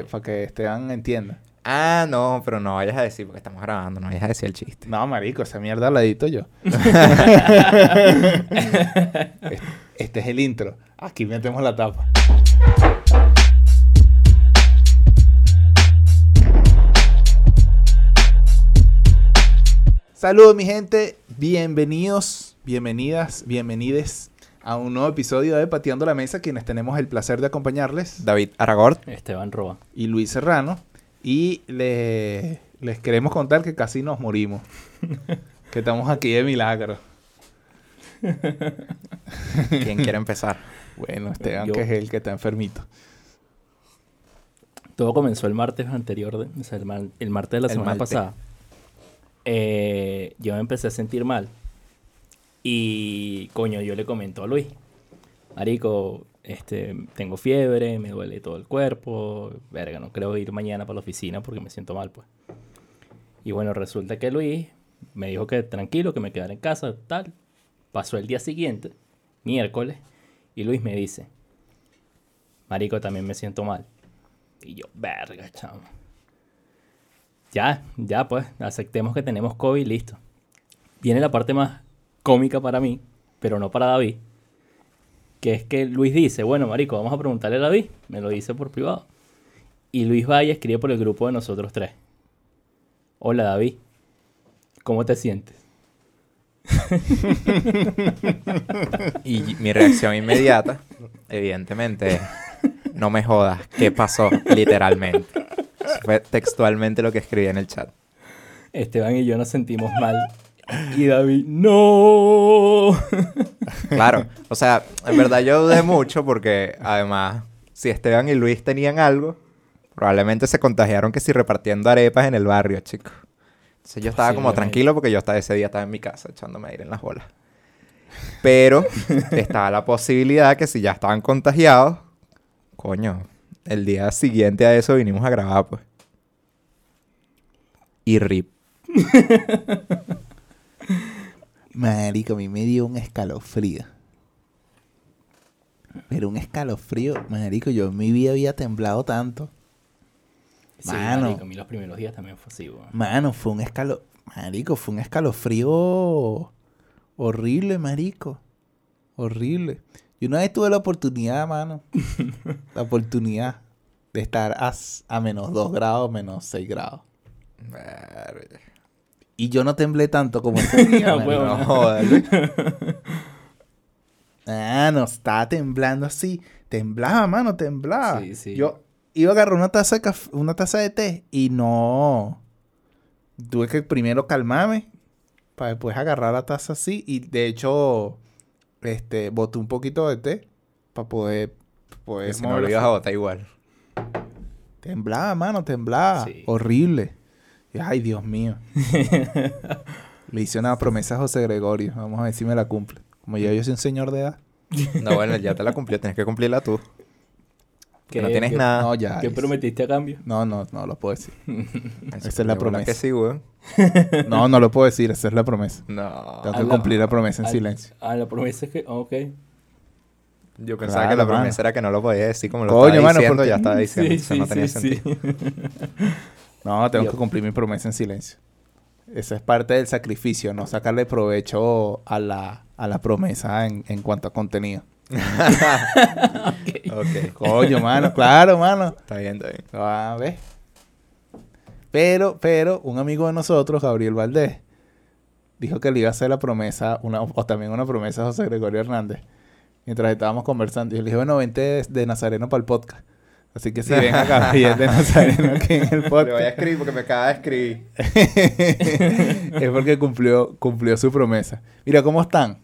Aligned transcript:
que, 0.00 0.10
para 0.10 0.22
que 0.22 0.44
Esteban 0.44 0.90
entienda. 0.90 1.38
Ah, 1.64 2.06
no, 2.08 2.40
pero 2.44 2.58
no 2.58 2.76
vayas 2.76 2.96
a 2.96 3.02
decir 3.02 3.26
porque 3.26 3.38
estamos 3.38 3.60
grabando, 3.60 4.00
no 4.00 4.06
vayas 4.06 4.22
a 4.22 4.28
decir 4.28 4.46
el 4.46 4.54
chiste. 4.54 4.88
No, 4.88 5.06
marico, 5.06 5.42
esa 5.42 5.60
mierda 5.60 5.90
la 5.90 6.02
edito 6.02 6.26
yo. 6.26 6.46
este, 6.64 6.80
este 9.96 10.20
es 10.20 10.26
el 10.26 10.40
intro. 10.40 10.76
Aquí 10.96 11.26
metemos 11.26 11.62
la 11.62 11.76
tapa. 11.76 12.08
Saludos 20.14 20.54
mi 20.54 20.64
gente, 20.64 21.16
bienvenidos, 21.38 22.56
bienvenidas, 22.64 23.44
bienvenides 23.46 24.30
a 24.62 24.76
un 24.76 24.92
nuevo 24.94 25.08
episodio 25.08 25.56
de 25.56 25.66
Pateando 25.66 26.04
la 26.06 26.14
Mesa, 26.14 26.40
quienes 26.40 26.64
tenemos 26.64 26.98
el 26.98 27.08
placer 27.08 27.40
de 27.40 27.46
acompañarles, 27.46 28.24
David 28.24 28.50
Aragort. 28.58 29.06
Esteban 29.08 29.52
Roa. 29.52 29.78
y 29.94 30.06
Luis 30.06 30.30
Serrano. 30.30 30.78
Y 31.22 31.62
le- 31.66 32.60
les 32.80 32.98
queremos 32.98 33.32
contar 33.32 33.62
que 33.62 33.74
casi 33.74 34.02
nos 34.02 34.20
morimos. 34.20 34.62
que 35.70 35.78
estamos 35.80 36.08
aquí 36.08 36.32
de 36.32 36.42
milagro. 36.44 36.98
¿Quién 39.70 39.96
quiere 39.98 40.16
empezar? 40.18 40.56
Bueno, 40.96 41.32
Esteban, 41.32 41.66
Yo. 41.66 41.72
que 41.72 41.82
es 41.82 41.90
el 41.90 42.10
que 42.10 42.18
está 42.18 42.30
enfermito. 42.30 42.84
Todo 44.96 45.14
comenzó 45.14 45.46
el 45.46 45.54
martes 45.54 45.86
anterior, 45.88 46.36
de- 46.38 46.60
o 46.60 46.64
sea, 46.64 46.76
el, 46.78 46.84
mar- 46.84 47.06
el 47.18 47.30
martes 47.30 47.52
de 47.52 47.60
la 47.60 47.66
El 47.68 47.72
semana 47.72 47.90
malte. 47.92 47.98
pasada. 48.00 48.34
Eh, 49.46 50.34
yo 50.38 50.52
me 50.54 50.60
empecé 50.60 50.88
a 50.88 50.90
sentir 50.90 51.24
mal. 51.24 51.48
Y, 52.62 53.48
coño, 53.48 53.80
yo 53.80 53.94
le 53.94 54.04
comento 54.04 54.42
a 54.42 54.46
Luis. 54.46 54.66
Marico, 55.56 56.26
este, 56.42 56.94
tengo 57.14 57.36
fiebre, 57.36 57.98
me 57.98 58.10
duele 58.10 58.40
todo 58.40 58.56
el 58.56 58.66
cuerpo. 58.66 59.52
Verga, 59.70 59.98
no 59.98 60.12
creo 60.12 60.36
ir 60.36 60.52
mañana 60.52 60.86
para 60.86 60.94
la 60.94 61.00
oficina 61.00 61.42
porque 61.42 61.60
me 61.60 61.70
siento 61.70 61.94
mal, 61.94 62.10
pues. 62.10 62.26
Y 63.44 63.52
bueno, 63.52 63.72
resulta 63.72 64.18
que 64.18 64.30
Luis 64.30 64.68
me 65.14 65.28
dijo 65.28 65.46
que 65.46 65.62
tranquilo, 65.62 66.12
que 66.12 66.20
me 66.20 66.32
quedara 66.32 66.52
en 66.52 66.60
casa, 66.60 66.96
tal. 67.06 67.32
Pasó 67.92 68.18
el 68.18 68.26
día 68.26 68.38
siguiente, 68.38 68.92
miércoles, 69.42 69.98
y 70.54 70.64
Luis 70.64 70.82
me 70.82 70.94
dice, 70.94 71.26
Marico, 72.68 73.00
también 73.00 73.26
me 73.26 73.34
siento 73.34 73.64
mal. 73.64 73.86
Y 74.62 74.74
yo, 74.74 74.84
verga, 74.94 75.50
chamo. 75.50 75.80
Ya, 77.52 77.82
ya 77.96 78.28
pues, 78.28 78.46
aceptemos 78.60 79.12
que 79.12 79.22
tenemos 79.22 79.56
COVID, 79.56 79.86
listo. 79.86 80.16
Viene 81.00 81.18
la 81.18 81.30
parte 81.30 81.52
más 81.52 81.80
cómica 82.22 82.60
para 82.60 82.80
mí, 82.80 83.00
pero 83.38 83.58
no 83.58 83.70
para 83.70 83.86
David. 83.86 84.16
Que 85.40 85.54
es 85.54 85.64
que 85.64 85.86
Luis 85.86 86.12
dice, 86.12 86.42
bueno, 86.42 86.66
marico, 86.66 86.96
vamos 86.96 87.12
a 87.12 87.18
preguntarle 87.18 87.56
a 87.56 87.60
David. 87.60 87.86
Me 88.08 88.20
lo 88.20 88.28
dice 88.28 88.54
por 88.54 88.70
privado. 88.70 89.06
Y 89.92 90.04
Luis 90.04 90.28
va 90.28 90.44
y 90.44 90.50
escribe 90.50 90.78
por 90.78 90.90
el 90.90 90.98
grupo 90.98 91.26
de 91.26 91.32
nosotros 91.32 91.72
tres. 91.72 91.92
Hola 93.18 93.44
David, 93.44 93.74
¿cómo 94.82 95.04
te 95.04 95.16
sientes? 95.16 95.56
Y 99.24 99.56
mi 99.60 99.72
reacción 99.72 100.14
inmediata, 100.14 100.80
evidentemente, 101.28 102.20
no 102.94 103.10
me 103.10 103.22
jodas, 103.22 103.66
¿qué 103.76 103.90
pasó? 103.90 104.30
Literalmente. 104.54 105.46
Eso 105.80 106.00
Fue 106.02 106.20
textualmente 106.20 107.02
lo 107.02 107.12
que 107.12 107.18
escribí 107.18 107.48
en 107.48 107.58
el 107.58 107.66
chat. 107.66 107.90
Esteban 108.72 109.16
y 109.16 109.24
yo 109.24 109.36
nos 109.36 109.48
sentimos 109.48 109.90
mal. 110.00 110.16
Y 110.96 111.06
David, 111.06 111.44
no. 111.46 112.98
Claro, 113.88 114.26
o 114.48 114.54
sea, 114.54 114.82
en 115.06 115.16
verdad 115.16 115.40
yo 115.40 115.62
dudé 115.62 115.82
mucho 115.82 116.24
porque 116.24 116.76
además, 116.80 117.44
si 117.72 117.90
Esteban 117.90 118.28
y 118.28 118.34
Luis 118.34 118.64
tenían 118.64 118.98
algo, 118.98 119.36
probablemente 119.94 120.46
se 120.46 120.58
contagiaron 120.58 121.12
que 121.12 121.20
si 121.20 121.32
repartiendo 121.32 121.90
arepas 121.90 122.26
en 122.26 122.34
el 122.34 122.46
barrio, 122.46 122.80
chicos. 122.80 123.12
Entonces 123.76 124.02
yo 124.02 124.10
estaba 124.10 124.34
como 124.34 124.52
tranquilo 124.52 124.94
porque 124.94 125.10
yo 125.10 125.18
estaba 125.18 125.38
ese 125.38 125.54
día 125.54 125.66
estaba 125.66 125.84
en 125.84 125.90
mi 125.90 126.00
casa 126.00 126.28
echándome 126.30 126.68
aire 126.68 126.84
en 126.84 126.90
las 126.90 127.00
bolas. 127.00 127.24
Pero 128.42 128.84
estaba 129.30 129.70
la 129.70 129.84
posibilidad 129.84 130.56
que 130.56 130.66
si 130.66 130.80
ya 130.80 130.92
estaban 130.92 131.20
contagiados, 131.20 131.98
coño, 132.76 133.26
el 133.64 133.84
día 133.84 134.10
siguiente 134.10 134.66
a 134.66 134.74
eso 134.74 134.94
vinimos 134.96 135.24
a 135.24 135.30
grabar, 135.30 135.66
pues. 135.66 135.82
Y 138.04 138.18
rip. 138.18 138.50
Marico, 141.80 142.34
a 142.34 142.36
mí 142.36 142.46
me 142.50 142.66
dio 142.66 142.84
un 142.84 142.98
escalofrío. 142.98 143.84
Pero 146.10 146.28
un 146.28 146.36
escalofrío, 146.36 147.14
marico, 147.30 147.70
yo 147.70 147.86
en 147.86 147.96
mi 147.96 148.12
vida 148.12 148.32
había 148.32 148.54
temblado 148.54 149.02
tanto. 149.02 149.48
Sí, 150.78 150.90
Mano. 150.90 151.22
marico, 151.22 151.40
a 151.40 151.46
mí 151.46 151.54
los 151.54 151.66
primeros 151.66 151.96
días 151.96 152.14
también 152.14 152.36
fue 152.36 152.52
así, 152.52 152.68
weón. 152.68 152.88
Mano, 152.92 153.32
fue 153.32 153.52
un 153.52 153.62
escalo... 153.62 154.02
Marico, 154.36 154.76
fue 154.76 154.92
un 154.92 155.00
escalofrío 155.00 156.52
horrible, 157.16 157.78
marico. 157.78 158.38
Horrible. 159.16 159.80
Yo 160.20 160.28
una 160.28 160.40
vez 160.40 160.52
tuve 160.52 160.68
la 160.68 160.76
oportunidad, 160.76 161.48
mano. 161.48 161.82
la 162.74 162.82
oportunidad 162.82 163.62
de 164.12 164.20
estar 164.20 164.52
a, 164.52 164.74
a 165.08 165.20
menos 165.22 165.50
2 165.54 165.72
grados, 165.72 166.12
menos 166.12 166.44
6 166.44 166.68
grados. 166.68 167.00
Y 169.40 169.48
yo 169.48 169.64
no 169.64 169.74
temblé 169.74 170.06
tanto 170.06 170.42
como 170.42 170.58
ese 170.60 170.84
día, 170.84 171.16
No. 171.16 171.96
Ah, 174.46 174.90
no, 174.92 175.04
estaba 175.04 175.48
temblando 175.48 176.04
así. 176.04 176.42
Temblaba, 176.68 177.26
mano, 177.26 177.56
temblaba. 177.56 178.20
Sí, 178.20 178.34
sí. 178.34 178.54
Yo 178.54 178.82
iba 179.14 179.30
a 179.30 179.32
agarrar 179.32 179.54
una 179.54 179.70
taza 179.70 179.96
de 179.96 180.02
café, 180.02 180.28
una 180.32 180.54
taza 180.54 180.76
de 180.76 180.90
té 180.90 181.24
y 181.30 181.48
no. 181.48 182.42
Tuve 183.48 183.68
que 183.68 183.82
primero 183.82 184.26
calmarme 184.26 184.90
para 185.54 185.70
después 185.70 185.96
agarrar 185.96 186.34
la 186.34 186.44
taza 186.44 186.74
así. 186.74 187.02
Y 187.06 187.20
de 187.20 187.46
hecho, 187.46 188.18
este, 188.82 189.30
boté 189.30 189.58
un 189.58 189.68
poquito 189.68 190.06
de 190.08 190.16
té 190.18 190.48
para 190.92 191.08
poder, 191.08 191.54
poder 192.04 192.34
si 192.34 192.42
no 192.42 192.60
lo 192.60 192.68
ibas 192.68 192.84
a 192.84 192.88
botar 192.88 193.12
igual. 193.12 193.46
Temblaba, 194.80 195.34
mano, 195.34 195.64
temblaba. 195.64 196.24
Sí. 196.24 196.42
Horrible. 196.46 197.19
Ay, 197.78 198.00
Dios 198.00 198.24
mío. 198.24 198.56
Le 200.32 200.40
hice 200.42 200.58
una 200.58 200.76
promesa 200.78 201.16
a 201.16 201.18
José 201.18 201.42
Gregorio. 201.42 201.92
Vamos 201.96 202.20
a 202.20 202.24
ver 202.24 202.32
si 202.34 202.44
me 202.44 202.54
la 202.54 202.64
cumple. 202.66 203.00
Como 203.24 203.36
ya 203.38 203.52
yo 203.52 203.62
soy 203.64 203.72
un 203.72 203.76
señor 203.76 204.10
de 204.10 204.20
edad. 204.20 204.38
No, 205.02 205.14
bueno, 205.14 205.36
ya 205.36 205.54
te 205.54 205.62
la 205.62 205.72
cumplió, 205.72 205.98
tienes 206.00 206.14
que 206.16 206.24
cumplirla 206.24 206.60
tú. 206.60 206.78
Que 208.08 208.20
no 208.22 208.26
¿Qué- 208.28 208.32
tienes 208.34 208.50
qué- 208.52 208.56
nada. 208.56 208.82
No, 208.82 208.94
ya. 208.96 209.20
¿Qué 209.20 209.28
es- 209.28 209.32
prometiste 209.32 209.84
a 209.84 209.88
cambio? 209.88 210.18
No, 210.24 210.44
no, 210.44 210.66
no 210.72 210.86
lo 210.86 210.96
puedo 210.98 211.14
decir. 211.14 211.32
Esa 212.16 212.28
es 212.28 212.38
la 212.46 212.56
promesa. 212.56 212.84
que 212.84 212.94
sí, 212.94 213.12
weón. 213.12 213.42
No, 214.28 214.48
no 214.48 214.58
lo 214.60 214.70
puedo 214.70 214.86
decir. 214.86 215.10
Esa 215.10 215.28
es 215.28 215.34
la 215.34 215.44
promesa. 215.44 215.84
No. 215.88 216.40
Tengo 216.42 216.56
que 216.56 216.62
la- 216.64 216.68
cumplir 216.68 216.98
la 216.98 217.08
promesa 217.08 217.42
en 217.42 217.46
a- 217.46 217.50
silencio. 217.50 217.94
Ah, 218.00 218.16
la 218.16 218.26
promesa 218.28 218.66
es 218.66 218.72
que, 218.72 218.84
ok. 218.86 219.12
Yo 220.58 220.76
pensaba 220.76 221.02
Claro, 221.04 221.10
que 221.10 221.16
la 221.16 221.24
mano. 221.24 221.36
promesa 221.38 221.62
era 221.62 221.72
que 221.72 221.80
no 221.82 221.90
lo 221.90 222.02
podía 222.02 222.26
decir 222.26 222.50
como 222.50 222.64
lo 222.66 222.72
Coño, 222.72 222.94
estaba 222.94 223.02
mano, 223.08 223.18
diciendo, 223.20 223.36
porque- 223.36 223.48
ya 223.48 223.56
estaba 223.56 223.76
diciendo. 223.76 224.10
Sí, 224.10 224.16
eso 224.16 224.34
no 224.36 224.44
sí, 224.44 224.48
tenía 224.50 224.68
sí, 224.68 224.78
sí. 224.80 224.94
sentido. 224.96 225.16
No, 226.64 226.90
tengo 226.90 227.06
Yo- 227.06 227.10
que 227.12 227.16
cumplir 227.16 227.42
mi 227.42 227.52
promesa 227.52 227.88
en 227.88 227.92
silencio. 227.92 228.38
Esa 229.14 229.34
es 229.34 229.40
parte 229.42 229.74
del 229.74 229.88
sacrificio, 229.88 230.54
no 230.54 230.68
sacarle 230.68 231.04
provecho 231.04 232.00
a 232.06 232.20
la, 232.20 232.64
a 232.76 232.86
la 232.86 233.00
promesa 233.00 233.66
en, 233.66 233.84
en 233.88 234.02
cuanto 234.02 234.28
a 234.28 234.32
contenido. 234.32 234.84
ok. 235.10 237.32
Coño, 237.34 237.80
mano, 237.80 238.12
claro, 238.14 238.58
mano. 238.58 238.94
Está 238.96 239.16
bien, 239.16 239.36
está 239.36 239.48
bien. 239.48 239.64
A 239.72 240.16
ver. 240.18 240.36
Pero, 241.90 242.38
pero, 242.40 242.80
un 242.82 242.98
amigo 242.98 243.26
de 243.26 243.32
nosotros, 243.32 243.82
Gabriel 243.82 244.14
Valdés, 244.14 244.58
dijo 245.58 245.80
que 245.80 245.90
le 245.90 246.00
iba 246.00 246.08
a 246.08 246.12
hacer 246.12 246.30
la 246.30 246.38
promesa, 246.38 247.00
una, 247.02 247.20
o 247.22 247.46
también 247.46 247.72
una 247.72 247.84
promesa 247.84 248.22
a 248.22 248.26
José 248.26 248.44
Gregorio 248.44 248.80
Hernández, 248.80 249.20
mientras 249.86 250.12
estábamos 250.12 250.44
conversando. 250.44 250.94
Y 250.94 250.98
yo 250.98 251.02
le 251.02 251.06
dije, 251.10 251.16
bueno, 251.16 251.36
vente 251.36 251.60
de, 251.60 251.82
de 251.88 252.06
Nazareno 252.06 252.48
para 252.48 252.60
el 252.60 252.64
podcast. 252.64 253.04
Así 253.52 253.72
que 253.72 253.82
si 253.82 253.92
ven 253.92 254.14
a 254.14 254.24
Gabriel 254.24 254.76
de 254.78 254.86
Nazareno 254.86 255.52
aquí 255.56 255.74
en 255.74 255.82
el 255.92 256.02
Le 256.02 256.08
voy 256.08 256.20
a 256.20 256.24
podcast, 256.24 256.40
escribir 256.48 256.78
porque 256.78 256.92
me 256.92 257.00
acaba 257.00 257.26
de 257.26 257.32
escribir. 257.32 257.82
es 259.60 259.70
porque 259.70 259.98
cumplió, 259.98 260.56
cumplió 260.58 260.96
su 260.96 261.10
promesa. 261.10 261.60
Mira, 261.84 262.02
¿cómo 262.02 262.22
están? 262.22 262.58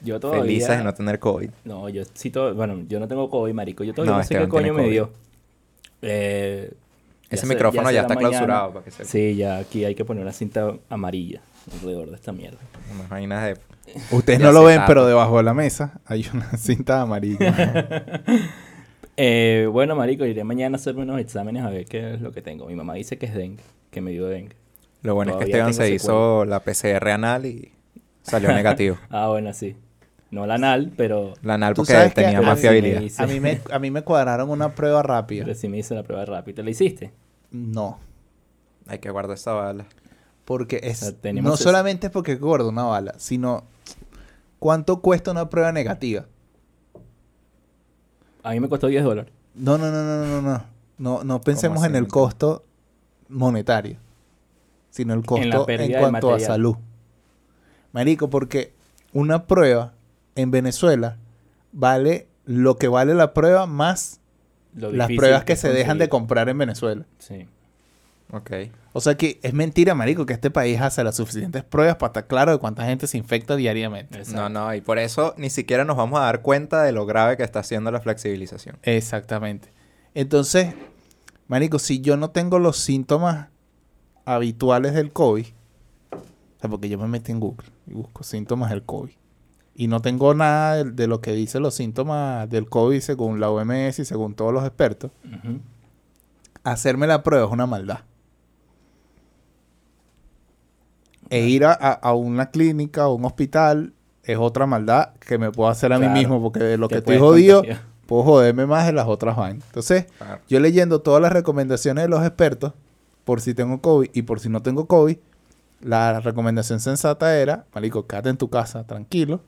Yo 0.00 0.20
todavía... 0.20 0.42
Felices 0.42 0.76
de 0.78 0.84
no 0.84 0.92
tener 0.94 1.18
COVID. 1.18 1.50
No, 1.64 1.88
yo 1.88 2.02
sí 2.14 2.30
todo... 2.30 2.54
Bueno, 2.54 2.84
yo 2.88 3.00
no 3.00 3.08
tengo 3.08 3.30
COVID, 3.30 3.52
marico. 3.54 3.84
Yo 3.84 3.94
todavía 3.94 4.12
No, 4.12 4.18
no, 4.18 4.22
sé 4.24 4.34
Esteban 4.34 4.46
qué 4.46 4.50
coño 4.50 4.74
me 4.74 4.88
dio. 4.90 5.10
Eh, 6.02 6.72
Ese 7.30 7.46
se- 7.46 7.52
micrófono 7.52 7.90
ya, 7.90 8.02
está 8.02 8.14
mañana. 8.14 8.28
clausurado 8.30 8.72
para 8.74 8.84
que 8.84 8.90
se 8.90 9.04
Sí, 9.06 9.34
ya 9.34 9.58
aquí 9.58 9.84
hay 9.84 9.94
que 9.94 10.04
poner 10.04 10.22
una 10.22 10.32
cinta 10.32 10.74
amarilla 10.90 11.40
alrededor 11.72 12.10
de 12.10 12.14
esta 12.16 12.32
mierda. 12.32 12.58
unas 12.94 13.08
vainas 13.08 13.44
de 13.44 13.56
Ustedes 14.10 14.38
De 14.38 14.44
no 14.44 14.52
lo 14.52 14.64
ven, 14.64 14.82
pero 14.86 15.06
debajo 15.06 15.38
de 15.38 15.42
la 15.42 15.54
mesa 15.54 16.00
hay 16.04 16.26
una 16.32 16.50
cinta 16.58 17.00
amarilla. 17.00 18.22
Eh, 19.20 19.68
bueno, 19.72 19.96
marico, 19.96 20.24
iré 20.24 20.44
mañana 20.44 20.76
a 20.76 20.78
hacerme 20.78 21.02
unos 21.02 21.18
exámenes 21.18 21.64
a 21.64 21.70
ver 21.70 21.86
qué 21.86 22.14
es 22.14 22.20
lo 22.20 22.30
que 22.30 22.40
tengo. 22.40 22.66
Mi 22.66 22.76
mamá 22.76 22.94
dice 22.94 23.18
que 23.18 23.26
es 23.26 23.34
dengue, 23.34 23.64
que 23.90 24.00
me 24.00 24.12
dio 24.12 24.26
dengue. 24.26 24.54
Lo 25.02 25.16
bueno 25.16 25.32
es 25.32 25.38
que 25.38 25.44
Esteban 25.46 25.74
se 25.74 25.92
hizo 25.92 26.44
la 26.44 26.60
PCR 26.60 27.08
anal 27.10 27.44
y 27.46 27.72
salió 28.22 28.52
negativo. 28.52 28.96
Ah, 29.10 29.26
bueno, 29.28 29.52
sí. 29.52 29.74
No 30.30 30.46
la 30.46 30.54
anal, 30.54 30.92
pero, 30.96 31.34
La 31.42 31.54
anal 31.54 31.74
porque 31.74 31.94
tenía 32.14 32.40
más 32.42 32.60
fiabilidad. 32.60 33.02
A 33.18 33.26
mí 33.26 33.40
me, 33.40 33.60
a 33.72 33.78
mí 33.80 33.90
me 33.90 34.02
cuadraron 34.02 34.50
una 34.50 34.74
prueba 34.74 35.02
rápida. 35.02 35.44
pero 35.44 35.56
sí 35.58 35.68
me 35.68 35.78
hice 35.78 35.96
la 35.96 36.04
prueba 36.04 36.24
rápida. 36.24 36.62
¿La 36.62 36.70
hiciste? 36.70 37.12
No. 37.50 37.98
Hay 38.86 39.00
que 39.00 39.10
guardar 39.10 39.36
esa 39.36 39.52
bala. 39.52 39.86
Porque 40.44 40.80
es. 40.82 40.98
sea, 40.98 41.12
no 41.42 41.54
ese- 41.54 41.62
solamente 41.64 42.06
es 42.06 42.12
porque 42.12 42.36
gordo 42.36 42.68
una 42.68 42.84
bala, 42.84 43.14
sino. 43.18 43.64
¿Cuánto 44.58 45.00
cuesta 45.00 45.30
una 45.32 45.48
prueba 45.48 45.72
negativa? 45.72 46.26
A 48.48 48.52
mí 48.52 48.60
me 48.60 48.68
costó 48.70 48.86
10 48.86 49.04
dólares. 49.04 49.30
No, 49.54 49.76
no, 49.76 49.90
no, 49.90 50.02
no, 50.02 50.24
no, 50.24 50.40
no. 50.40 50.64
No, 50.96 51.22
no 51.22 51.40
pensemos 51.42 51.84
en 51.84 51.94
el 51.96 52.08
costo 52.08 52.64
monetario, 53.28 53.98
sino 54.88 55.12
el 55.12 55.22
costo 55.24 55.68
en, 55.68 55.92
cuanto 55.92 56.32
a 56.32 56.40
salud. 56.40 56.76
Marico, 57.92 58.30
porque 58.30 58.72
una 59.12 59.46
prueba 59.46 59.92
en 60.34 60.50
Venezuela 60.50 61.18
vale 61.72 62.26
lo 62.46 62.78
que 62.78 62.88
vale 62.88 63.12
la 63.12 63.34
prueba 63.34 63.66
más 63.66 64.20
las 64.74 65.08
pruebas 65.08 65.44
que 65.44 65.52
es 65.52 65.60
se 65.60 65.70
dejan 65.70 65.98
de 65.98 66.08
comprar 66.08 66.48
en 66.48 66.56
Venezuela. 66.56 67.04
Sí. 67.18 67.46
Ok. 68.32 68.50
O 68.92 69.00
sea 69.00 69.16
que 69.16 69.40
es 69.42 69.54
mentira, 69.54 69.94
marico, 69.94 70.26
que 70.26 70.34
este 70.34 70.50
país 70.50 70.80
hace 70.80 71.02
las 71.02 71.16
suficientes 71.16 71.64
pruebas 71.64 71.96
para 71.96 72.08
estar 72.08 72.26
claro 72.26 72.52
de 72.52 72.58
cuánta 72.58 72.84
gente 72.84 73.06
se 73.06 73.16
infecta 73.16 73.56
diariamente. 73.56 74.18
Exacto. 74.18 74.48
No, 74.48 74.66
no, 74.66 74.74
y 74.74 74.80
por 74.80 74.98
eso 74.98 75.34
ni 75.38 75.50
siquiera 75.50 75.84
nos 75.84 75.96
vamos 75.96 76.20
a 76.20 76.24
dar 76.24 76.42
cuenta 76.42 76.82
de 76.82 76.92
lo 76.92 77.06
grave 77.06 77.36
que 77.36 77.42
está 77.42 77.60
haciendo 77.60 77.90
la 77.90 78.00
flexibilización. 78.00 78.78
Exactamente. 78.82 79.72
Entonces, 80.14 80.74
marico, 81.46 81.78
si 81.78 82.00
yo 82.00 82.16
no 82.16 82.30
tengo 82.30 82.58
los 82.58 82.76
síntomas 82.76 83.48
habituales 84.24 84.94
del 84.94 85.12
COVID, 85.12 85.46
o 86.12 86.60
sea, 86.60 86.68
porque 86.68 86.88
yo 86.88 86.98
me 86.98 87.08
metí 87.08 87.32
en 87.32 87.40
Google 87.40 87.68
y 87.86 87.94
busco 87.94 88.24
síntomas 88.24 88.70
del 88.70 88.82
COVID, 88.82 89.12
y 89.74 89.86
no 89.86 90.00
tengo 90.00 90.34
nada 90.34 90.82
de, 90.82 90.90
de 90.90 91.06
lo 91.06 91.20
que 91.20 91.32
dice 91.32 91.60
los 91.60 91.74
síntomas 91.74 92.50
del 92.50 92.68
COVID 92.68 92.98
según 93.00 93.38
la 93.38 93.48
OMS 93.48 94.00
y 94.00 94.04
según 94.04 94.34
todos 94.34 94.52
los 94.52 94.64
expertos, 94.64 95.12
hacerme 96.64 97.06
la 97.06 97.22
prueba 97.22 97.46
es 97.46 97.52
una 97.52 97.66
maldad. 97.66 98.00
E 101.30 101.40
ir 101.46 101.64
a, 101.64 101.72
a- 101.72 102.12
una 102.14 102.50
clínica 102.50 103.06
o 103.08 103.14
un 103.14 103.24
hospital 103.24 103.92
es 104.24 104.38
otra 104.38 104.66
maldad 104.66 105.10
que 105.20 105.38
me 105.38 105.50
puedo 105.52 105.68
hacer 105.70 105.92
a 105.92 105.98
Claro. 105.98 106.12
mí 106.12 106.18
mismo, 106.20 106.40
porque 106.42 106.60
de 106.60 106.78
lo 106.78 106.88
que 106.88 106.96
estoy 106.96 107.18
jodido, 107.18 107.58
contagiar. 107.60 107.82
puedo 108.06 108.22
joderme 108.24 108.66
más 108.66 108.86
de 108.86 108.92
las 108.92 109.06
otras 109.08 109.36
vainas. 109.36 109.64
Entonces, 109.66 110.06
Claro. 110.18 110.40
yo 110.48 110.60
leyendo 110.60 111.00
todas 111.00 111.20
las 111.22 111.32
recomendaciones 111.32 112.04
de 112.04 112.08
los 112.08 112.20
expertos, 112.24 112.72
por 113.24 113.40
si 113.42 113.52
tengo 113.54 113.80
COVID 113.80 114.10
y 114.12 114.22
por 114.22 114.40
si 114.40 114.48
no 114.48 114.62
tengo 114.62 114.86
COVID, 114.86 115.16
la 115.82 116.20
recomendación 116.20 116.80
sensata 116.80 117.36
era, 117.38 117.66
marico, 117.74 118.06
quédate 118.06 118.30
en 118.30 118.36
tu 118.38 118.48
casa 118.50 118.84
tranquilo, 118.84 119.40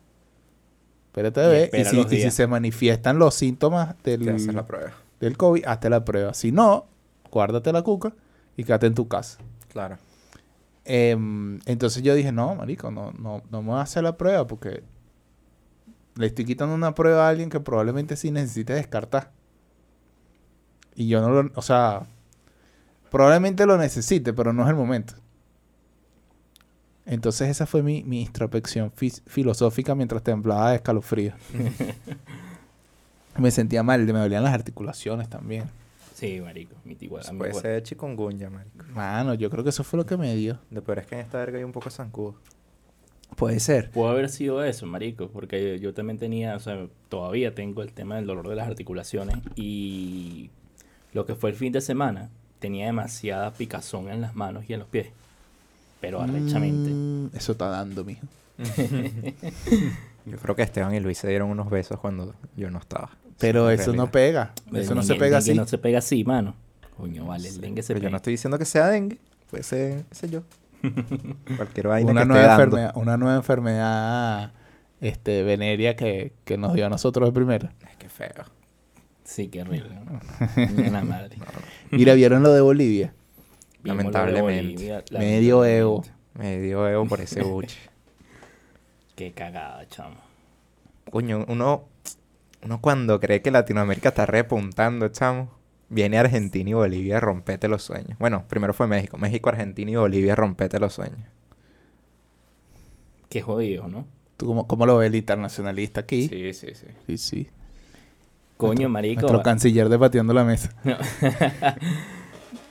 espérate 1.06 1.40
a 1.42 1.48
ver, 1.48 1.70
y, 1.72 1.84
si, 1.84 1.98
y 2.16 2.30
se 2.30 2.46
manifiestan 2.46 3.18
los 3.18 3.34
síntomas 3.34 3.96
del, 4.04 4.24
la 4.54 4.66
prueba. 4.66 4.92
del 5.18 5.36
COVID, 5.36 5.64
hazte 5.66 5.90
la 5.90 6.04
prueba. 6.04 6.34
Si 6.34 6.52
no, 6.52 6.86
guárdate 7.30 7.72
la 7.72 7.82
cuca 7.82 8.12
y 8.56 8.64
quédate 8.64 8.86
en 8.86 8.94
tu 8.94 9.08
casa. 9.08 9.38
Claro. 9.72 9.96
Em, 10.92 11.60
entonces 11.66 12.02
yo 12.02 12.16
dije, 12.16 12.32
no, 12.32 12.56
marico, 12.56 12.90
no, 12.90 13.12
no, 13.12 13.44
no 13.48 13.62
me 13.62 13.68
voy 13.68 13.78
a 13.78 13.82
hacer 13.82 14.02
la 14.02 14.16
prueba 14.16 14.48
porque 14.48 14.82
le 16.16 16.26
estoy 16.26 16.44
quitando 16.44 16.74
una 16.74 16.96
prueba 16.96 17.26
a 17.26 17.28
alguien 17.28 17.48
que 17.48 17.60
probablemente 17.60 18.16
sí 18.16 18.32
necesite 18.32 18.72
descartar. 18.72 19.30
Y 20.96 21.06
yo 21.06 21.20
no 21.20 21.28
lo, 21.30 21.52
o 21.54 21.62
sea, 21.62 22.08
probablemente 23.08 23.66
lo 23.66 23.78
necesite, 23.78 24.32
pero 24.32 24.52
no 24.52 24.64
es 24.64 24.68
el 24.68 24.74
momento. 24.74 25.14
Entonces 27.06 27.50
esa 27.50 27.66
fue 27.66 27.84
mi, 27.84 28.02
mi 28.02 28.22
introspección 28.22 28.92
filosófica 29.26 29.94
mientras 29.94 30.24
temblaba 30.24 30.70
de 30.70 30.76
escalofrío. 30.76 31.34
me 33.38 33.52
sentía 33.52 33.84
mal, 33.84 34.04
me 34.04 34.18
dolían 34.18 34.42
las 34.42 34.54
articulaciones 34.54 35.28
también. 35.28 35.70
Sí, 36.20 36.38
marico. 36.38 36.74
Mi 36.84 36.96
tío, 36.96 37.16
a 37.16 37.20
Eso 37.20 37.32
mí 37.32 37.38
puede 37.38 37.54
ser 37.54 37.82
chikungunya, 37.82 38.50
marico. 38.50 38.84
Mano, 38.92 39.32
yo 39.32 39.48
creo 39.48 39.64
que 39.64 39.70
eso 39.70 39.82
fue 39.84 39.96
lo 39.96 40.04
que 40.04 40.18
me 40.18 40.34
dio. 40.36 40.58
Lo 40.70 40.84
peor 40.84 40.98
es 40.98 41.06
que 41.06 41.14
en 41.14 41.22
esta 41.22 41.38
verga 41.38 41.56
hay 41.56 41.64
un 41.64 41.72
poco 41.72 41.86
de 41.86 41.92
zancudo. 41.92 42.34
Puede 43.36 43.58
ser. 43.58 43.90
Pudo 43.90 44.08
haber 44.08 44.28
sido 44.28 44.62
eso, 44.62 44.84
marico, 44.84 45.28
porque 45.28 45.78
yo 45.78 45.94
también 45.94 46.18
tenía, 46.18 46.56
o 46.56 46.60
sea, 46.60 46.88
todavía 47.08 47.54
tengo 47.54 47.82
el 47.82 47.92
tema 47.92 48.16
del 48.16 48.26
dolor 48.26 48.48
de 48.48 48.56
las 48.56 48.68
articulaciones 48.68 49.36
y 49.56 50.50
lo 51.14 51.24
que 51.24 51.34
fue 51.34 51.48
el 51.50 51.56
fin 51.56 51.72
de 51.72 51.80
semana 51.80 52.28
tenía 52.58 52.84
demasiada 52.84 53.54
picazón 53.54 54.10
en 54.10 54.20
las 54.20 54.34
manos 54.34 54.64
y 54.68 54.74
en 54.74 54.80
los 54.80 54.88
pies, 54.88 55.08
pero 56.02 56.20
arrechamente. 56.20 56.90
Mm, 56.90 57.30
eso 57.34 57.52
está 57.52 57.68
dando, 57.68 58.04
mijo. 58.04 58.26
Yo 60.26 60.36
creo 60.38 60.54
que 60.54 60.62
Esteban 60.62 60.94
y 60.94 61.00
Luis 61.00 61.18
se 61.18 61.28
dieron 61.28 61.50
unos 61.50 61.70
besos 61.70 61.98
cuando 61.98 62.34
yo 62.56 62.70
no 62.70 62.78
estaba. 62.78 63.10
Pero 63.38 63.70
eso 63.70 63.92
no 63.92 64.10
pega. 64.10 64.52
Eso 64.74 64.94
no 64.94 65.02
se 65.02 65.14
pega 65.14 65.38
así. 65.38 65.54
No 65.54 65.66
se 65.66 65.78
pega 65.78 65.98
así, 65.98 66.24
mano. 66.24 66.54
Coño, 66.96 67.26
vale, 67.26 67.48
el 67.48 67.60
dengue 67.60 67.82
se 67.82 67.88
Pero 67.88 68.00
yo 68.00 68.02
pega. 68.02 68.10
no 68.10 68.16
estoy 68.18 68.32
diciendo 68.34 68.58
que 68.58 68.64
sea 68.66 68.88
dengue. 68.88 69.18
Puede 69.50 69.62
ser, 69.62 70.04
sé 70.10 70.28
yo. 70.28 70.42
Cualquier 71.56 71.88
vaina 71.88 72.10
una 72.10 72.20
que 72.20 72.24
esté 72.24 72.32
nueva 72.34 72.46
dando. 72.48 72.64
enfermedad, 72.64 72.92
una 72.96 73.16
nueva 73.16 73.36
enfermedad 73.36 74.52
este 75.00 75.42
venérea 75.42 75.96
que, 75.96 76.32
que 76.44 76.58
nos 76.58 76.74
dio 76.74 76.86
a 76.86 76.88
nosotros 76.90 77.28
de 77.28 77.32
primera. 77.32 77.72
Ay, 77.86 77.94
qué 77.98 78.08
feo. 78.08 78.44
Sí, 79.24 79.48
qué 79.48 79.62
horrible. 79.62 79.90
la 80.90 81.02
madre. 81.02 81.36
Mira, 81.90 82.14
¿vieron 82.14 82.42
lo 82.42 82.52
de 82.52 82.60
Bolivia? 82.60 83.14
Lamentablemente. 83.82 84.62
Bolivia, 84.62 85.04
Medio 85.12 85.64
Evo. 85.64 86.04
Me 86.34 86.60
dio 86.60 86.86
ego 86.88 87.06
por 87.06 87.20
ese 87.20 87.42
buche. 87.42 87.78
Qué 89.20 89.32
cagada, 89.32 89.86
chamo. 89.86 90.16
Coño, 91.10 91.44
uno, 91.46 91.84
uno 92.64 92.80
cuando 92.80 93.20
cree 93.20 93.42
que 93.42 93.50
Latinoamérica 93.50 94.08
está 94.08 94.24
repuntando, 94.24 95.08
chamo, 95.08 95.50
viene 95.90 96.16
Argentina 96.16 96.70
y 96.70 96.72
Bolivia 96.72 97.18
a 97.18 97.20
rompete 97.20 97.68
los 97.68 97.82
sueños. 97.82 98.18
Bueno, 98.18 98.46
primero 98.48 98.72
fue 98.72 98.86
México. 98.86 99.18
México, 99.18 99.50
Argentina 99.50 99.90
y 99.90 99.96
Bolivia 99.96 100.32
a 100.32 100.36
rompete 100.36 100.80
los 100.80 100.94
sueños. 100.94 101.20
Qué 103.28 103.42
jodido, 103.42 103.88
¿no? 103.88 104.06
¿Tú 104.38 104.46
cómo, 104.46 104.66
cómo 104.66 104.86
lo 104.86 104.96
ves 104.96 105.08
el 105.08 105.16
internacionalista 105.16 106.00
aquí? 106.00 106.26
Sí, 106.26 106.54
sí, 106.54 106.68
sí. 106.74 106.86
sí. 107.06 107.18
sí. 107.18 107.48
Coño, 108.56 108.88
marico. 108.88 109.20
Nuestro 109.20 109.42
canciller 109.42 109.90
debateando 109.90 110.32
la 110.32 110.44
mesa. 110.44 110.74
No. 110.82 110.96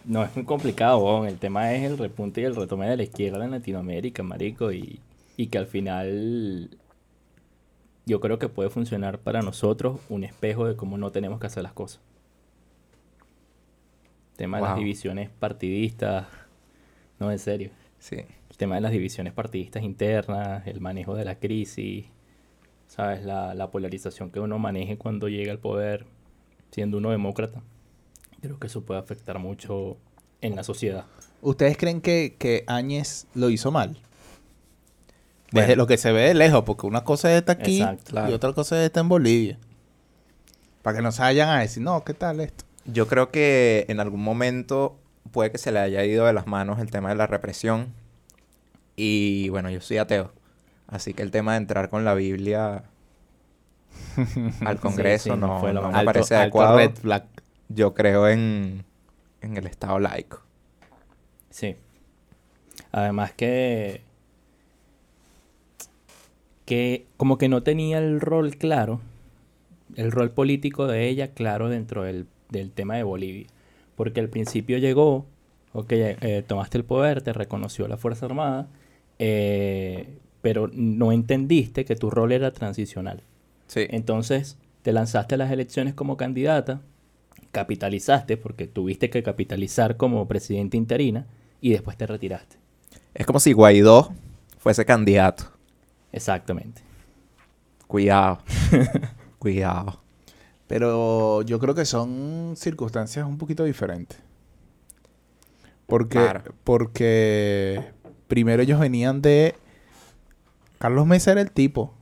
No, 0.06 0.24
es 0.24 0.36
muy 0.36 0.44
complicado, 0.44 0.98
weón. 0.98 1.28
El 1.28 1.38
tema 1.38 1.72
es 1.74 1.84
el 1.84 1.96
repunte 2.00 2.42
y 2.42 2.46
el 2.46 2.56
retome 2.56 2.90
de 2.90 2.98
la 2.98 3.04
izquierda 3.04 3.46
en 3.46 3.51
Latinoamérica, 3.51 4.24
marico. 4.24 4.72
Y, 4.72 5.00
y 5.39 5.47
que 5.47 5.57
al 5.57 5.68
final 5.68 6.77
yo 8.06 8.19
creo 8.19 8.39
que 8.39 8.50
puede 8.50 8.69
funcionar 8.69 9.19
para 9.19 9.41
nosotros 9.41 10.01
un 10.10 10.25
espejo 10.25 10.67
de 10.67 10.75
cómo 10.75 10.98
no 10.98 11.13
tenemos 11.13 11.39
que 11.39 11.48
hacer 11.48 11.63
las 11.63 11.72
cosas. 11.72 12.01
tema 14.36 14.58
de 14.58 14.63
las 14.63 14.75
divisiones 14.75 15.29
partidistas. 15.29 16.27
No, 17.19 17.31
en 17.31 17.39
serio. 17.39 17.72
Sí. 18.00 18.17
El 18.50 18.58
tema 18.58 18.75
de 18.75 18.81
las 18.81 18.91
divisiones 18.91 19.31
partidistas 19.31 19.81
internas, 19.84 20.67
el 20.67 20.81
manejo 20.81 21.15
de 21.15 21.24
la 21.24 21.39
crisis, 21.39 22.08
¿sabes? 22.88 23.24
La, 23.24 23.53
la 23.53 23.72
polarización 23.72 24.31
que 24.31 24.41
uno 24.41 24.60
maneje 24.60 24.98
cuando 24.98 25.29
llega 25.29 25.53
al 25.53 25.60
poder, 25.60 26.05
siendo 26.69 26.98
uno 26.98 27.12
demócrata. 27.12 27.62
Creo 28.41 28.60
que 28.60 28.67
eso 28.67 28.84
puede 28.84 29.00
afectar 29.00 29.39
mucho 29.39 29.96
en 30.41 30.58
la 30.58 30.65
sociedad. 30.65 31.05
¿Ustedes 31.41 31.77
creen 31.77 32.01
que, 32.01 32.36
que 32.38 32.65
Áñez 32.67 33.25
lo 33.36 33.50
hizo 33.50 33.72
mal? 33.72 34.01
Bueno. 35.51 35.68
Desde 35.68 35.75
lo 35.75 35.88
que 35.88 35.98
se 35.98 36.12
ve 36.12 36.22
de 36.22 36.34
lejos, 36.36 36.63
porque 36.63 36.86
una 36.86 37.03
cosa 37.03 37.32
es 37.32 37.39
estar 37.39 37.58
aquí 37.60 37.82
Exacto, 37.82 38.12
claro. 38.12 38.29
y 38.29 38.34
otra 38.34 38.53
cosa 38.53 38.77
es 38.79 38.86
estar 38.86 39.01
en 39.01 39.10
Bolivia. 39.10 39.58
Para 40.84 40.98
que 40.98 41.01
no 41.03 41.12
se 41.12 41.22
vayan 41.22 41.50
a 41.50 41.60
decir, 41.60 41.82
no, 41.84 42.03
¿qué 42.03 42.13
tal 42.13 42.39
esto? 42.39 42.65
Yo 42.86 43.08
creo 43.08 43.32
que 43.32 43.86
en 43.89 44.00
algún 44.00 44.22
momento 44.24 44.98
puede 45.32 45.51
que 45.51 45.58
se 45.58 45.72
le 45.72 45.79
haya 45.79 46.03
ido 46.06 46.25
de 46.25 46.34
las 46.34 46.48
manos 46.48 46.79
el 46.79 46.91
tema 46.91 47.10
de 47.10 47.15
la 47.15 47.27
represión. 47.27 47.94
Y 48.96 49.50
bueno, 49.50 49.70
yo 49.70 49.82
soy 49.82 49.98
ateo. 49.98 50.32
Así 50.88 51.13
que 51.13 51.22
el 51.24 51.32
tema 51.32 51.51
de 51.53 51.58
entrar 51.60 51.89
con 51.89 52.06
la 52.06 52.13
Biblia 52.13 52.84
al 54.65 54.79
Congreso 54.82 55.24
sí, 55.34 55.39
no 55.39 55.48
no, 55.48 55.60
fue 55.60 55.74
lo 55.74 55.82
no 55.82 55.91
más- 55.91 56.00
me 56.01 56.06
parece 56.06 56.36
alto 56.36 56.62
adecuado. 56.62 56.77
red 56.77 56.96
flag. 56.96 57.25
Yo 57.70 57.94
creo 57.94 58.27
en, 58.27 58.86
en 59.41 59.58
el 59.58 59.68
Estado 59.68 60.00
laico. 60.00 60.41
Sí. 61.50 61.75
Además 62.91 63.34
que... 63.34 64.03
Que 66.69 67.07
como 67.17 67.39
que 67.39 67.49
no 67.49 67.63
tenía 67.63 67.97
el 67.97 68.21
rol 68.21 68.55
claro, 68.55 69.01
el 69.95 70.11
rol 70.11 70.29
político 70.29 70.85
de 70.85 71.09
ella 71.09 71.29
claro 71.29 71.67
dentro 71.67 72.03
del, 72.03 72.27
del 72.49 72.69
tema 72.69 72.95
de 72.95 73.01
Bolivia. 73.01 73.47
Porque 73.95 74.19
al 74.19 74.29
principio 74.29 74.77
llegó, 74.77 75.25
ok, 75.73 75.91
eh, 75.91 76.43
tomaste 76.45 76.77
el 76.77 76.83
poder, 76.83 77.23
te 77.23 77.33
reconoció 77.33 77.88
la 77.88 77.97
Fuerza 77.97 78.27
Armada, 78.27 78.67
eh, 79.17 80.19
pero 80.41 80.69
no 80.71 81.11
entendiste 81.11 81.85
que 81.85 81.95
tu 81.95 82.11
rol 82.11 82.33
era 82.33 82.51
transicional. 82.51 83.23
Sí. 83.65 83.88
Entonces 83.89 84.59
te 84.83 84.93
lanzaste 84.93 85.33
a 85.33 85.39
las 85.39 85.51
elecciones 85.51 85.95
como 85.95 86.17
candidata, 86.17 86.81
capitalizaste 87.51 88.38
porque 88.38 88.67
tuviste 88.67 89.09
que 89.09 89.23
capitalizar 89.23 89.97
como 89.97 90.27
presidente 90.27 90.77
interina 90.77 91.25
y 91.61 91.71
después 91.71 91.97
te 91.97 92.05
retiraste. 92.05 92.57
Es 93.15 93.25
como 93.25 93.39
si 93.39 93.53
Guaidó 93.53 94.13
fuese 94.59 94.85
candidato. 94.85 95.59
Exactamente. 96.12 96.82
Cuidado. 97.88 98.39
Cuidado. 99.39 100.01
Pero 100.68 101.42
yo 101.44 101.60
creo 101.60 101.74
que 101.74 101.86
son 101.86 102.54
circunstancias 102.56 103.25
un 103.25 103.38
poquito 103.38 103.63
diferentes. 103.63 104.20
Porque, 105.88 106.20
Claro. 106.20 106.54
porque 106.63 107.84
primero 108.28 108.62
ellos 108.62 108.80
venían 108.80 109.22
de... 109.22 109.56
Carlos 110.78 111.06
Mesa 111.08 111.32
era 111.32 111.42
el 111.42 111.51
tipo. 111.51 111.94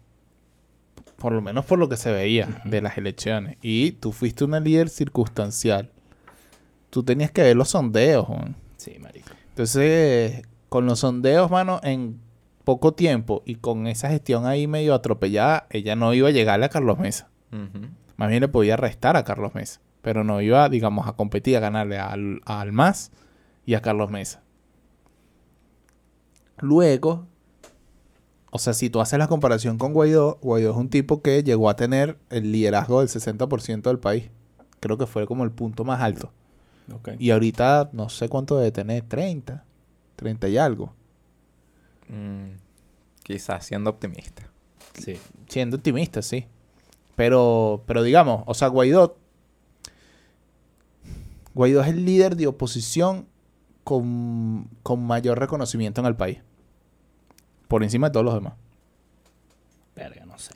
Por 1.17 1.31
lo 1.31 1.41
menos 1.41 1.65
por 1.65 1.79
lo 1.79 1.89
que 1.89 1.97
se 1.97 2.11
veía 2.11 2.61
de 2.65 2.81
las 2.81 2.97
elecciones. 2.97 3.57
Y 3.61 3.93
tú 3.93 4.11
fuiste 4.11 4.43
una 4.43 4.59
líder 4.59 4.89
circunstancial. 4.89 5.89
Tú 6.89 7.03
tenías 7.03 7.31
que 7.31 7.41
ver 7.41 7.55
los 7.55 7.69
sondeos, 7.69 8.27
Juan. 8.27 8.55
Sí, 8.75 8.97
marico. 8.99 9.29
Entonces, 9.49 10.43
con 10.69 10.85
los 10.85 10.99
sondeos, 10.99 11.49
mano, 11.49 11.79
en 11.81 12.19
poco 12.67 12.93
tiempo 12.93 13.43
y 13.45 13.55
con 13.55 13.87
esa 13.87 14.09
gestión 14.09 14.45
ahí 14.45 14.67
medio 14.67 14.93
atropellada, 14.93 15.67
ella 15.69 15.95
no 15.95 16.13
iba 16.13 16.27
a 16.27 16.31
llegarle 16.31 16.65
a 16.65 16.69
Carlos 16.69 16.99
Mesa. 16.99 17.29
Más 18.17 18.27
bien 18.27 18.41
le 18.41 18.49
podía 18.49 18.75
restar 18.75 19.15
a 19.15 19.23
Carlos 19.23 19.55
Mesa. 19.55 19.79
Pero 20.01 20.25
no 20.25 20.41
iba, 20.41 20.67
digamos, 20.67 21.07
a 21.07 21.13
competir, 21.13 21.55
a 21.55 21.61
ganarle 21.61 21.97
al, 21.97 22.41
a 22.43 22.59
Almaz 22.59 23.11
y 23.65 23.75
a 23.75 23.81
Carlos 23.81 24.11
Mesa. 24.11 24.43
Luego, 26.57 27.25
o 28.51 28.59
sea, 28.59 28.73
si 28.73 28.89
tú 28.89 28.99
haces 28.99 29.17
la 29.17 29.29
comparación 29.29 29.77
con 29.77 29.93
Guaidó, 29.93 30.37
Guaidó 30.41 30.71
es 30.71 30.77
un 30.77 30.89
tipo 30.89 31.21
que 31.21 31.43
llegó 31.43 31.69
a 31.69 31.77
tener 31.77 32.17
el 32.29 32.51
liderazgo 32.51 32.99
del 32.99 33.07
60% 33.07 33.83
del 33.83 33.99
país. 33.99 34.29
Creo 34.81 34.97
que 34.97 35.07
fue 35.07 35.25
como 35.25 35.45
el 35.45 35.51
punto 35.51 35.85
más 35.85 36.01
alto. 36.01 36.33
Y 37.17 37.31
ahorita 37.31 37.91
no 37.93 38.09
sé 38.09 38.27
cuánto 38.27 38.57
debe 38.57 38.73
tener, 38.73 39.03
30, 39.03 39.63
30 40.17 40.49
y 40.49 40.57
algo. 40.57 40.96
Mm, 42.09 42.51
quizás 43.23 43.65
siendo 43.65 43.89
optimista. 43.89 44.43
Sí. 44.93 45.17
Siendo 45.47 45.77
optimista, 45.77 46.21
sí. 46.21 46.47
Pero, 47.15 47.83
pero 47.87 48.03
digamos, 48.03 48.43
o 48.45 48.53
sea, 48.53 48.67
Guaidó. 48.67 49.17
Guaidó 51.53 51.81
es 51.81 51.87
el 51.87 52.05
líder 52.05 52.35
de 52.35 52.47
oposición 52.47 53.27
con, 53.83 54.69
con 54.83 55.03
mayor 55.05 55.39
reconocimiento 55.39 56.01
en 56.01 56.07
el 56.07 56.15
país. 56.15 56.39
Por 57.67 57.83
encima 57.83 58.07
de 58.07 58.13
todos 58.13 58.25
los 58.25 58.33
demás. 58.35 58.53
Verga, 59.95 60.25
no 60.25 60.37
sé. 60.37 60.53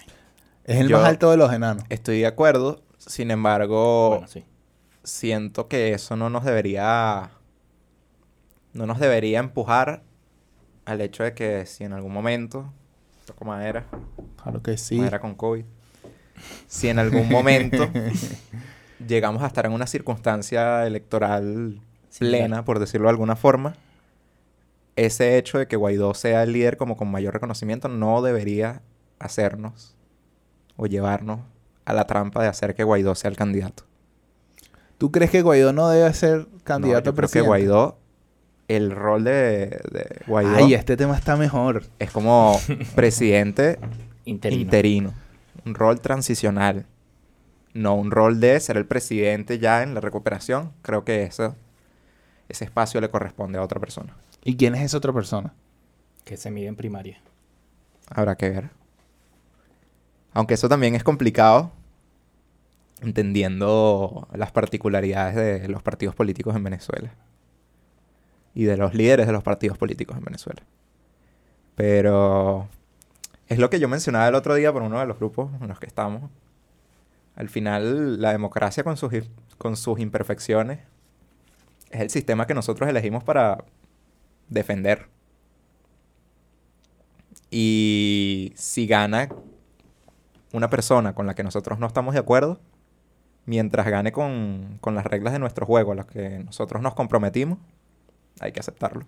Es 0.63 0.77
el 0.77 0.87
Yo- 0.89 0.97
más 0.99 1.07
alto 1.07 1.31
de 1.31 1.37
los 1.37 1.51
enanos. 1.51 1.83
Estoy 1.89 2.19
de 2.19 2.27
acuerdo. 2.27 2.83
Sin 2.97 3.31
embargo, 3.31 4.09
Bueno, 4.09 4.27
sí. 4.27 4.45
siento 5.03 5.67
que 5.67 5.93
eso 5.93 6.15
no 6.15 6.29
nos 6.29 6.45
debería. 6.45 7.31
No 8.73 8.85
nos 8.85 8.99
debería 8.99 9.39
empujar 9.39 10.03
al 10.85 11.01
hecho 11.01 11.23
de 11.23 11.33
que 11.33 11.65
si 11.65 11.83
en 11.83 11.93
algún 11.93 12.13
momento. 12.13 12.71
Toco 13.25 13.45
madera. 13.45 13.85
Claro 14.41 14.61
que 14.61 14.77
sí. 14.77 14.97
Madera 14.97 15.19
con 15.19 15.35
COVID. 15.35 15.63
Si 16.67 16.89
en 16.89 16.99
algún 16.99 17.29
momento 17.29 17.89
llegamos 19.07 19.43
a 19.43 19.47
estar 19.47 19.65
en 19.65 19.73
una 19.73 19.87
circunstancia 19.87 20.85
electoral 20.87 21.79
plena, 22.19 22.65
por 22.65 22.79
decirlo 22.79 23.07
de 23.07 23.11
alguna 23.11 23.35
forma, 23.35 23.75
ese 24.95 25.37
hecho 25.37 25.57
de 25.59 25.67
que 25.67 25.75
Guaidó 25.75 26.13
sea 26.13 26.43
el 26.43 26.53
líder 26.53 26.77
como 26.77 26.97
con 26.97 27.09
mayor 27.09 27.33
reconocimiento 27.33 27.87
no 27.87 28.21
debería 28.21 28.81
hacernos 29.19 29.95
o 30.75 30.87
llevarnos 30.87 31.39
a 31.85 31.93
la 31.93 32.07
trampa 32.07 32.41
de 32.41 32.49
hacer 32.49 32.75
que 32.75 32.83
Guaidó 32.83 33.15
sea 33.15 33.29
el 33.29 33.37
candidato. 33.37 33.83
¿Tú 34.97 35.11
crees 35.11 35.31
que 35.31 35.41
Guaidó 35.41 35.73
no 35.73 35.89
debe 35.89 36.13
ser 36.13 36.47
candidato 36.63 36.79
No, 36.79 36.87
yo 36.87 36.97
a 36.97 37.01
creo 37.01 37.13
que 37.13 37.17
presidente? 37.17 37.47
Guaidó, 37.47 37.97
el 38.75 38.91
rol 38.91 39.23
de, 39.23 39.81
de 39.91 40.21
Guaidó 40.27 40.55
Ay, 40.55 40.73
este 40.73 40.97
tema 40.97 41.15
está 41.17 41.35
mejor. 41.35 41.83
es 41.99 42.11
como 42.11 42.59
presidente 42.95 43.79
Interino. 44.25 44.61
interino. 44.61 45.13
Un 45.65 45.75
rol 45.75 45.99
transicional. 46.01 46.85
No 47.73 47.95
un 47.95 48.11
rol 48.11 48.39
de 48.39 48.59
ser 48.59 48.77
el 48.77 48.85
presidente 48.85 49.59
ya 49.59 49.83
en 49.83 49.93
la 49.93 50.01
recuperación. 50.01 50.71
Creo 50.81 51.03
que 51.05 51.23
eso, 51.23 51.55
ese 52.49 52.65
espacio 52.65 52.99
le 53.01 53.09
corresponde 53.09 53.57
a 53.59 53.63
otra 53.63 53.79
persona. 53.79 54.15
¿Y 54.43 54.57
quién 54.57 54.75
es 54.75 54.81
esa 54.81 54.97
otra 54.97 55.13
persona? 55.13 55.53
que 56.25 56.37
se 56.37 56.51
mide 56.51 56.67
en 56.67 56.75
primaria. 56.75 57.19
Habrá 58.09 58.35
que 58.35 58.49
ver. 58.49 58.69
Aunque 60.33 60.53
eso 60.53 60.69
también 60.69 60.93
es 60.95 61.03
complicado, 61.03 61.71
entendiendo 63.01 64.27
las 64.33 64.51
particularidades 64.51 65.61
de 65.61 65.67
los 65.67 65.81
partidos 65.81 66.15
políticos 66.15 66.55
en 66.55 66.63
Venezuela. 66.63 67.11
Y 68.53 68.65
de 68.65 68.77
los 68.77 68.93
líderes 68.93 69.27
de 69.27 69.33
los 69.33 69.43
partidos 69.43 69.77
políticos 69.77 70.17
en 70.17 70.23
Venezuela. 70.23 70.61
Pero 71.75 72.67
es 73.47 73.59
lo 73.59 73.69
que 73.69 73.79
yo 73.79 73.87
mencionaba 73.87 74.27
el 74.27 74.35
otro 74.35 74.55
día 74.55 74.71
por 74.71 74.81
uno 74.81 74.99
de 74.99 75.05
los 75.05 75.17
grupos 75.17 75.51
en 75.61 75.67
los 75.67 75.79
que 75.79 75.85
estamos. 75.85 76.29
Al 77.35 77.49
final, 77.49 78.21
la 78.21 78.31
democracia 78.31 78.83
con 78.83 78.97
sus, 78.97 79.11
con 79.57 79.75
sus 79.75 79.99
imperfecciones 79.99 80.79
es 81.89 82.01
el 82.01 82.09
sistema 82.09 82.47
que 82.47 82.53
nosotros 82.53 82.89
elegimos 82.89 83.23
para 83.23 83.63
defender. 84.47 85.07
Y 87.49 88.53
si 88.55 88.87
gana 88.87 89.29
una 90.53 90.69
persona 90.69 91.13
con 91.13 91.27
la 91.27 91.35
que 91.35 91.43
nosotros 91.43 91.79
no 91.79 91.87
estamos 91.87 92.13
de 92.13 92.19
acuerdo, 92.19 92.59
mientras 93.45 93.87
gane 93.87 94.11
con, 94.11 94.77
con 94.81 94.95
las 94.95 95.05
reglas 95.05 95.33
de 95.33 95.39
nuestro 95.39 95.65
juego 95.65 95.91
a 95.91 95.95
las 95.95 96.05
que 96.05 96.39
nosotros 96.39 96.81
nos 96.81 96.93
comprometimos, 96.93 97.57
hay 98.39 98.51
que 98.51 98.59
aceptarlo. 98.59 99.05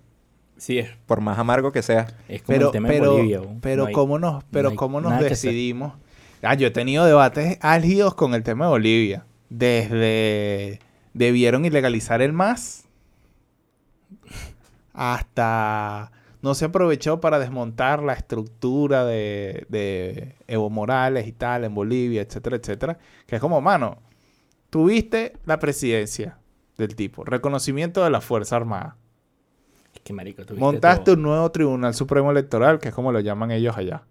Sí, 0.58 0.77
es, 0.80 0.89
Por 1.08 1.20
más 1.22 1.39
amargo 1.39 1.72
que 1.72 1.82
sea. 1.82 2.08
es 2.30 2.42
como 2.44 2.56
Pero, 2.56 2.65
el 2.68 2.72
tema 2.72 2.88
pero, 2.88 3.06
en 3.06 3.12
Bolivia. 3.18 3.39
¿no? 3.42 3.58
pero 3.62 3.82
No 3.84 3.88
hay- 3.88 3.94
cómo 3.94 4.20
nos, 4.20 4.44
pero 4.51 4.70
no 4.70 4.75
cómo 4.75 5.01
nos 5.01 5.20
decidimos. 5.20 5.94
Ah, 6.42 6.53
yo 6.56 6.68
he 6.68 6.72
tenido 6.72 7.06
debates 7.06 7.58
álgidos 7.62 8.13
con 8.15 8.34
el 8.34 8.44
tema 8.44 8.65
de 8.65 8.72
Bolivia. 8.72 9.25
Desde 9.50 10.80
debieron 11.13 11.65
ilegalizar 11.65 12.22
el 12.22 12.34
MAS 12.34 12.86
hasta 14.94 16.12
no 16.42 16.53
se 16.56 16.65
aprovechó 16.65 17.22
para 17.22 17.39
desmontar 17.39 18.03
la 18.03 18.13
estructura 18.13 19.06
de, 19.06 19.65
de 19.70 20.36
Evo 20.48 20.70
Morales 20.70 21.25
y 21.27 21.32
tal 21.32 21.63
en 21.63 21.74
Bolivia, 21.74 22.22
etcétera, 22.22 22.58
etcétera. 22.58 22.98
Que 23.25 23.36
es 23.36 23.42
como, 23.42 23.62
mano, 23.62 23.98
tuviste 24.70 25.34
la 25.46 25.60
presidencia 25.60 26.38
del 26.77 26.96
tipo, 26.96 27.24
reconocimiento 27.24 28.03
de 28.03 28.10
la 28.10 28.20
Fuerza 28.22 28.58
Armada. 28.58 28.98
Es 29.94 30.02
que, 30.02 30.14
marico, 30.14 30.44
tuviste 30.46 30.60
Montaste 30.60 31.06
todo. 31.06 31.16
un 31.16 31.22
nuevo 31.22 31.52
Tribunal 31.52 31.94
Supremo 31.94 32.32
Electoral, 32.32 32.80
que 32.80 32.90
es 32.90 32.96
como 32.96 33.12
lo 33.12 33.20
llaman 33.20 33.52
ellos 33.52 33.78
allá. 33.78 34.04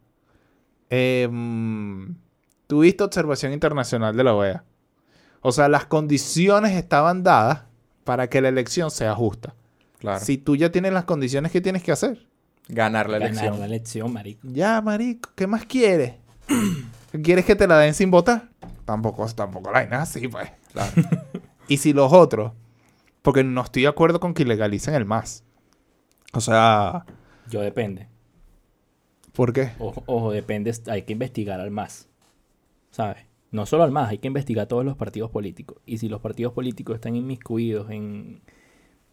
Em, 0.91 2.15
tuviste 2.67 3.03
observación 3.05 3.53
internacional 3.53 4.17
de 4.17 4.25
la 4.25 4.35
OEA. 4.35 4.65
O 5.41 5.51
sea, 5.53 5.69
las 5.69 5.87
condiciones 5.87 6.73
estaban 6.73 7.23
dadas 7.23 7.63
para 8.05 8.29
que 8.29 8.41
la 8.41 8.49
elección 8.49 8.91
sea 8.91 9.15
justa. 9.15 9.55
Claro. 9.99 10.25
Si 10.25 10.39
tú 10.39 10.57
ya 10.57 10.71
tienes 10.71 10.93
las 10.93 11.05
condiciones, 11.05 11.51
¿qué 11.53 11.61
tienes 11.61 11.83
que 11.83 11.93
hacer? 11.93 12.27
Ganar 12.69 13.09
la 13.09 13.19
Ganar 13.19 13.33
elección. 13.33 13.59
la 13.61 13.67
elección, 13.67 14.13
marico. 14.13 14.41
Ya, 14.45 14.81
marico, 14.81 15.31
¿qué 15.35 15.47
más 15.47 15.65
quieres? 15.67 16.15
¿Quieres 17.23 17.45
que 17.45 17.57
te 17.57 17.67
la 17.67 17.79
den 17.79 17.95
sin 17.95 18.11
votar? 18.11 18.49
Tampoco, 18.85 19.27
tampoco 19.35 19.71
la 19.71 19.81
hay 19.81 19.89
nada 19.89 20.03
así, 20.03 20.29
pues. 20.29 20.49
Claro. 20.73 20.93
Y 21.69 21.77
si 21.79 21.93
los 21.93 22.13
otros, 22.13 22.53
porque 23.23 23.45
no 23.45 23.63
estoy 23.63 23.83
de 23.83 23.89
acuerdo 23.89 24.19
con 24.21 24.35
que 24.35 24.45
legalicen 24.45 24.95
el 24.95 25.05
MAS. 25.07 25.45
O 26.33 26.41
sea, 26.41 27.05
Yo 27.51 27.61
depende. 27.61 28.09
¿por 29.33 29.53
qué? 29.53 29.71
Ojo, 29.79 30.03
ojo, 30.07 30.33
depende. 30.33 30.73
Hay 30.89 31.03
que 31.03 31.13
investigar 31.13 31.61
al 31.61 31.71
más. 31.71 32.09
¿Sabes? 32.91 33.25
No 33.51 33.67
solo 33.67 33.85
al 33.85 33.91
más, 33.91 34.11
hay 34.11 34.19
que 34.19 34.29
investigar 34.29 34.65
a 34.65 34.69
todos 34.69 34.85
los 34.85 34.97
partidos 34.97 35.31
políticos. 35.31 35.79
Y 35.87 35.99
si 35.99 36.09
los 36.09 36.21
partidos 36.21 36.53
políticos 36.55 36.95
están 36.97 37.17
inmiscuidos 37.17 37.91
en, 37.91 38.41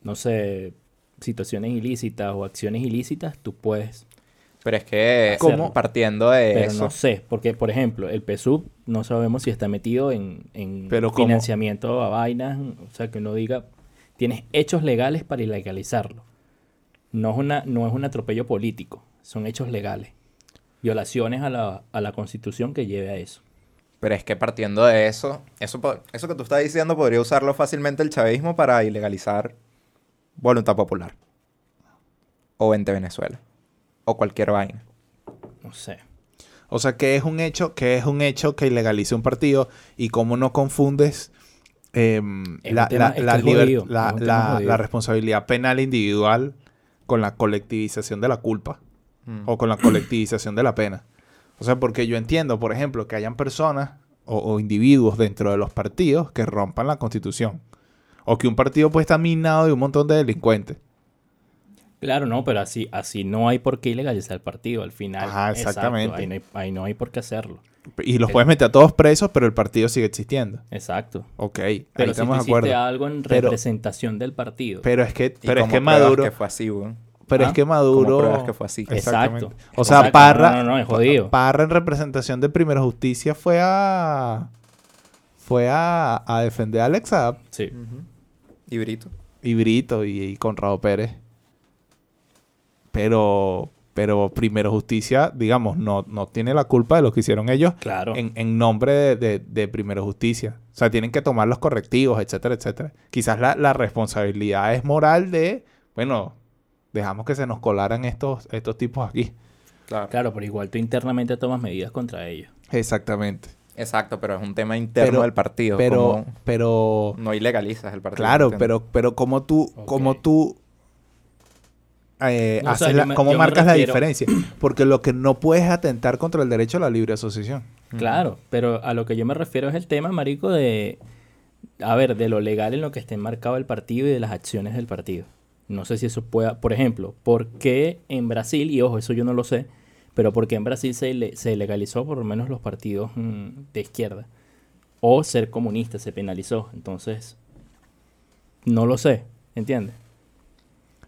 no 0.01 0.15
sé, 0.15 0.73
situaciones 1.19 1.71
ilícitas 1.71 2.33
o 2.33 2.45
acciones 2.45 2.81
ilícitas, 2.83 3.37
tú 3.39 3.53
puedes. 3.53 4.07
Pero 4.63 4.77
es 4.77 4.83
que 4.83 5.37
¿Cómo? 5.39 5.73
partiendo 5.73 6.29
de 6.31 6.51
Pero 6.53 6.65
eso, 6.67 6.83
no 6.83 6.89
sé, 6.89 7.23
porque 7.27 7.53
por 7.53 7.69
ejemplo, 7.69 8.09
el 8.09 8.21
PSUV 8.21 8.65
no 8.85 9.03
sabemos 9.05 9.43
si 9.43 9.49
está 9.49 9.69
metido 9.69 10.11
en, 10.11 10.49
en 10.53 10.87
Pero 10.89 11.11
¿cómo? 11.11 11.25
financiamiento 11.25 12.01
a 12.01 12.09
vainas, 12.09 12.59
o 12.59 12.93
sea, 12.93 13.09
que 13.09 13.19
uno 13.19 13.33
diga, 13.33 13.65
tienes 14.17 14.43
hechos 14.51 14.83
legales 14.83 15.23
para 15.23 15.43
ilegalizarlo. 15.43 16.23
No 17.11 17.31
es, 17.31 17.37
una, 17.37 17.63
no 17.65 17.87
es 17.87 17.93
un 17.93 18.05
atropello 18.05 18.45
político, 18.45 19.03
son 19.21 19.47
hechos 19.47 19.69
legales. 19.69 20.11
Violaciones 20.81 21.41
a 21.41 21.49
la, 21.49 21.83
a 21.91 22.01
la 22.01 22.11
constitución 22.11 22.73
que 22.73 22.85
lleve 22.85 23.09
a 23.09 23.15
eso. 23.15 23.41
pero 23.99 24.15
es 24.15 24.23
que 24.23 24.35
partiendo 24.35 24.85
de 24.85 25.07
eso, 25.07 25.41
eso, 25.59 25.81
eso 26.13 26.27
que 26.27 26.35
tú 26.35 26.43
estás 26.43 26.63
diciendo 26.63 26.95
podría 26.95 27.19
usarlo 27.19 27.53
fácilmente 27.53 28.03
el 28.03 28.09
chavismo 28.09 28.55
para 28.55 28.83
ilegalizar 28.83 29.55
voluntad 30.35 30.75
popular. 30.75 31.15
O 32.57 32.69
20 32.69 32.91
Venezuela. 32.91 33.39
O 34.05 34.17
cualquier 34.17 34.51
vaina. 34.51 34.83
No 35.63 35.73
sé. 35.73 35.99
O 36.69 36.79
sea, 36.79 36.95
que 36.97 37.15
es 37.15 37.23
un 37.23 37.39
hecho, 37.39 37.73
que 37.73 37.97
es 37.97 38.05
un 38.05 38.21
hecho 38.21 38.55
que 38.55 38.67
ilegalice 38.67 39.15
un 39.15 39.23
partido 39.23 39.69
y 39.97 40.09
cómo 40.09 40.37
no 40.37 40.53
confundes 40.53 41.31
em, 41.93 42.59
la, 42.63 42.87
la 42.89 44.77
responsabilidad 44.77 45.45
penal 45.47 45.79
individual 45.79 46.53
con 47.09 47.19
la 47.19 47.35
colectivización 47.35 48.21
de 48.21 48.29
la 48.29 48.37
culpa 48.37 48.79
Mm. 49.25 49.41
o 49.45 49.57
con 49.57 49.69
la 49.69 49.77
colectivización 49.77 50.55
de 50.55 50.63
la 50.63 50.73
pena. 50.75 51.03
O 51.59 51.63
sea, 51.63 51.79
porque 51.79 52.07
yo 52.07 52.17
entiendo, 52.17 52.59
por 52.59 52.71
ejemplo, 52.71 53.07
que 53.07 53.15
hayan 53.15 53.35
personas 53.35 53.91
o, 54.25 54.37
o 54.37 54.59
individuos 54.59 55.17
dentro 55.17 55.51
de 55.51 55.57
los 55.57 55.71
partidos 55.71 56.31
que 56.31 56.45
rompan 56.45 56.87
la 56.87 56.97
constitución. 56.97 57.61
O 58.25 58.37
que 58.37 58.47
un 58.47 58.55
partido 58.55 58.89
puede 58.89 59.03
estar 59.03 59.19
minado 59.19 59.65
de 59.65 59.73
un 59.73 59.79
montón 59.79 60.07
de 60.07 60.15
delincuentes. 60.15 60.77
Claro, 61.99 62.25
no, 62.25 62.43
pero 62.43 62.61
así, 62.61 62.87
así 62.91 63.23
no 63.23 63.49
hay 63.49 63.59
por 63.59 63.79
qué 63.81 63.89
ilegalizar 63.89 64.35
el 64.35 64.41
partido 64.41 64.83
al 64.83 64.91
final. 64.91 65.27
Ajá, 65.29 65.49
Exacto, 65.49 65.69
exactamente. 65.69 66.15
ahí, 66.17 66.27
no 66.27 66.33
hay, 66.35 66.41
ahí 66.53 66.71
no 66.71 66.83
hay 66.85 66.93
por 66.93 67.11
qué 67.11 67.19
hacerlo. 67.19 67.59
Y 68.03 68.17
los 68.19 68.31
puedes 68.31 68.47
meter 68.47 68.67
a 68.67 68.71
todos 68.71 68.93
presos, 68.93 69.31
pero 69.33 69.45
el 69.45 69.53
partido 69.53 69.89
sigue 69.89 70.05
existiendo. 70.05 70.59
Exacto. 70.71 71.25
Ok, 71.37 71.59
ahí 71.59 71.87
Pero 71.93 72.07
si 72.07 72.11
estamos 72.11 72.37
de 72.37 72.43
acuerdo. 72.51 72.77
algo 72.77 73.07
en 73.07 73.23
Pero- 73.23 73.47
representación 73.49 74.19
del 74.19 74.33
partido. 74.33 74.81
Pero 74.81 75.03
es 75.03 75.13
que, 75.13 75.35
¿Y 75.41 75.47
pero 75.47 75.61
es 75.65 75.69
que 75.69 75.79
Maduro, 75.79 76.23
que 76.23 76.31
fue 76.31 76.45
así, 76.47 76.69
weón? 76.69 76.97
pero 77.27 77.45
¿Ah? 77.45 77.47
es 77.47 77.53
que 77.53 77.61
¿Cómo 77.61 77.73
Maduro, 77.73 78.17
pruebas 78.19 78.43
que 78.43 78.53
fue 78.53 78.65
así? 78.65 78.81
Exactamente. 78.89 79.45
Exacto. 79.47 79.71
O 79.75 79.83
sea, 79.83 79.97
Exacto. 79.97 80.13
Parra, 80.13 80.51
No, 80.51 80.57
no, 80.63 80.69
no, 80.71 80.77
es 80.79 80.87
jodido. 80.87 81.29
Parra 81.29 81.63
en 81.63 81.69
representación 81.69 82.39
de 82.41 82.49
Primera 82.49 82.81
Justicia 82.81 83.35
fue 83.35 83.59
a, 83.61 84.49
fue 85.37 85.67
a, 85.69 86.23
a 86.27 86.41
defender 86.41 86.81
a 86.81 86.85
Alex 86.85 87.09
Saab 87.09 87.37
Sí. 87.49 87.65
Ujú. 87.73 88.01
Y 88.69 88.77
Brito. 88.77 89.09
y 89.41 89.53
Brito 89.55 90.05
y, 90.05 90.21
y 90.21 90.37
Conrado 90.37 90.79
Pérez. 90.81 91.15
Pero, 93.03 93.71
pero 93.93 94.29
Primera 94.29 94.69
Justicia, 94.69 95.31
digamos, 95.33 95.77
no, 95.77 96.05
no 96.07 96.27
tiene 96.27 96.53
la 96.53 96.65
culpa 96.65 96.97
de 96.97 97.01
lo 97.01 97.11
que 97.11 97.21
hicieron 97.21 97.49
ellos 97.49 97.73
Claro. 97.79 98.15
en, 98.15 98.31
en 98.35 98.57
nombre 98.57 98.91
de, 98.93 99.15
de, 99.15 99.39
de 99.39 99.67
Primera 99.67 100.01
Justicia. 100.01 100.57
O 100.73 100.75
sea, 100.79 100.89
tienen 100.89 101.11
que 101.11 101.21
tomar 101.21 101.47
los 101.47 101.59
correctivos, 101.59 102.21
etcétera, 102.21 102.55
etcétera. 102.55 102.93
Quizás 103.09 103.39
la, 103.39 103.55
la 103.55 103.73
responsabilidad 103.73 104.73
es 104.73 104.83
moral 104.83 105.31
de, 105.31 105.65
bueno, 105.95 106.33
dejamos 106.93 107.25
que 107.25 107.35
se 107.35 107.45
nos 107.47 107.59
colaran 107.59 108.05
estos, 108.05 108.47
estos 108.51 108.77
tipos 108.77 109.09
aquí. 109.09 109.31
Claro. 109.85 110.07
Claro, 110.09 110.33
pero 110.33 110.45
igual 110.45 110.69
tú 110.69 110.77
internamente 110.77 111.35
tomas 111.37 111.61
medidas 111.61 111.91
contra 111.91 112.27
ellos. 112.27 112.51
Exactamente. 112.71 113.49
Exacto, 113.75 114.19
pero 114.19 114.35
es 114.35 114.41
un 114.43 114.53
tema 114.55 114.75
interno 114.77 115.09
Pero- 115.11 115.21
del 115.23 115.33
partido. 115.33 115.77
Pero, 115.77 115.95
como 115.95 116.25
pero, 116.43 117.15
no 117.17 117.33
ilegalizas 117.33 117.93
el 117.93 118.01
partido. 118.01 118.17
claro, 118.25 118.51
pero, 118.57 118.83
pero 118.91 119.15
como 119.15 119.43
tú, 119.43 119.71
como 119.85 120.15
tú 120.17 120.57
eh, 122.21 122.61
No, 122.63 122.71
o 122.71 122.75
sea, 122.75 122.87
haces 122.87 122.93
yo 122.95 122.97
la- 122.97 123.05
me- 123.05 123.15
cómo 123.15 123.33
marcas 123.35 123.65
la 123.65 123.73
diferencia. 123.73 124.27
Porque 124.59 124.85
lo 124.85 125.01
que 125.01 125.13
no 125.13 125.39
puedes 125.39 125.63
es 125.65 125.69
atentar 125.71 126.17
contra 126.17 126.43
el 126.43 126.49
derecho 126.49 126.77
a 126.77 126.81
la 126.81 126.89
libre 126.89 127.13
asociación. 127.13 127.63
Claro, 127.97 128.37
pero 128.49 128.83
a 128.83 128.93
lo 128.93 129.05
que 129.05 129.15
yo 129.15 129.25
me 129.25 129.33
refiero 129.33 129.69
es 129.69 129.75
el 129.75 129.87
tema, 129.87 130.11
marico, 130.11 130.49
de... 130.49 130.99
A 131.81 131.95
ver, 131.95 132.15
de 132.17 132.29
lo 132.29 132.39
legal 132.41 132.73
en 132.73 132.81
lo 132.81 132.91
que 132.91 132.99
esté 132.99 133.15
enmarcado 133.15 133.55
el 133.57 133.65
partido 133.65 134.07
y 134.07 134.11
de 134.11 134.19
las 134.19 134.31
acciones 134.31 134.75
del 134.75 134.85
partido. 134.85 135.25
No 135.69 135.85
sé 135.85 135.97
si 135.97 136.05
eso 136.07 136.21
pueda... 136.23 136.59
Por 136.61 136.73
ejemplo, 136.73 137.15
¿por 137.23 137.47
qué 137.47 137.99
en 138.09 138.27
Brasil, 138.27 138.69
y 138.71 138.81
ojo, 138.81 138.97
eso 138.97 139.13
yo 139.13 139.23
no 139.23 139.33
lo 139.33 139.43
sé, 139.43 139.65
pero 140.13 140.33
por 140.33 140.47
qué 140.47 140.55
en 140.55 140.63
Brasil 140.65 140.93
se, 140.93 141.13
le- 141.13 141.35
se 141.37 141.55
legalizó 141.55 142.05
por 142.05 142.17
lo 142.17 142.23
menos 142.25 142.49
los 142.49 142.59
partidos 142.59 143.11
mm, 143.15 143.47
de 143.73 143.81
izquierda? 143.81 144.25
O 144.99 145.23
ser 145.23 145.49
comunista 145.49 145.99
se 145.99 146.11
penalizó. 146.11 146.69
Entonces, 146.73 147.37
no 148.65 148.85
lo 148.85 148.97
sé, 148.97 149.23
¿entiendes? 149.55 149.95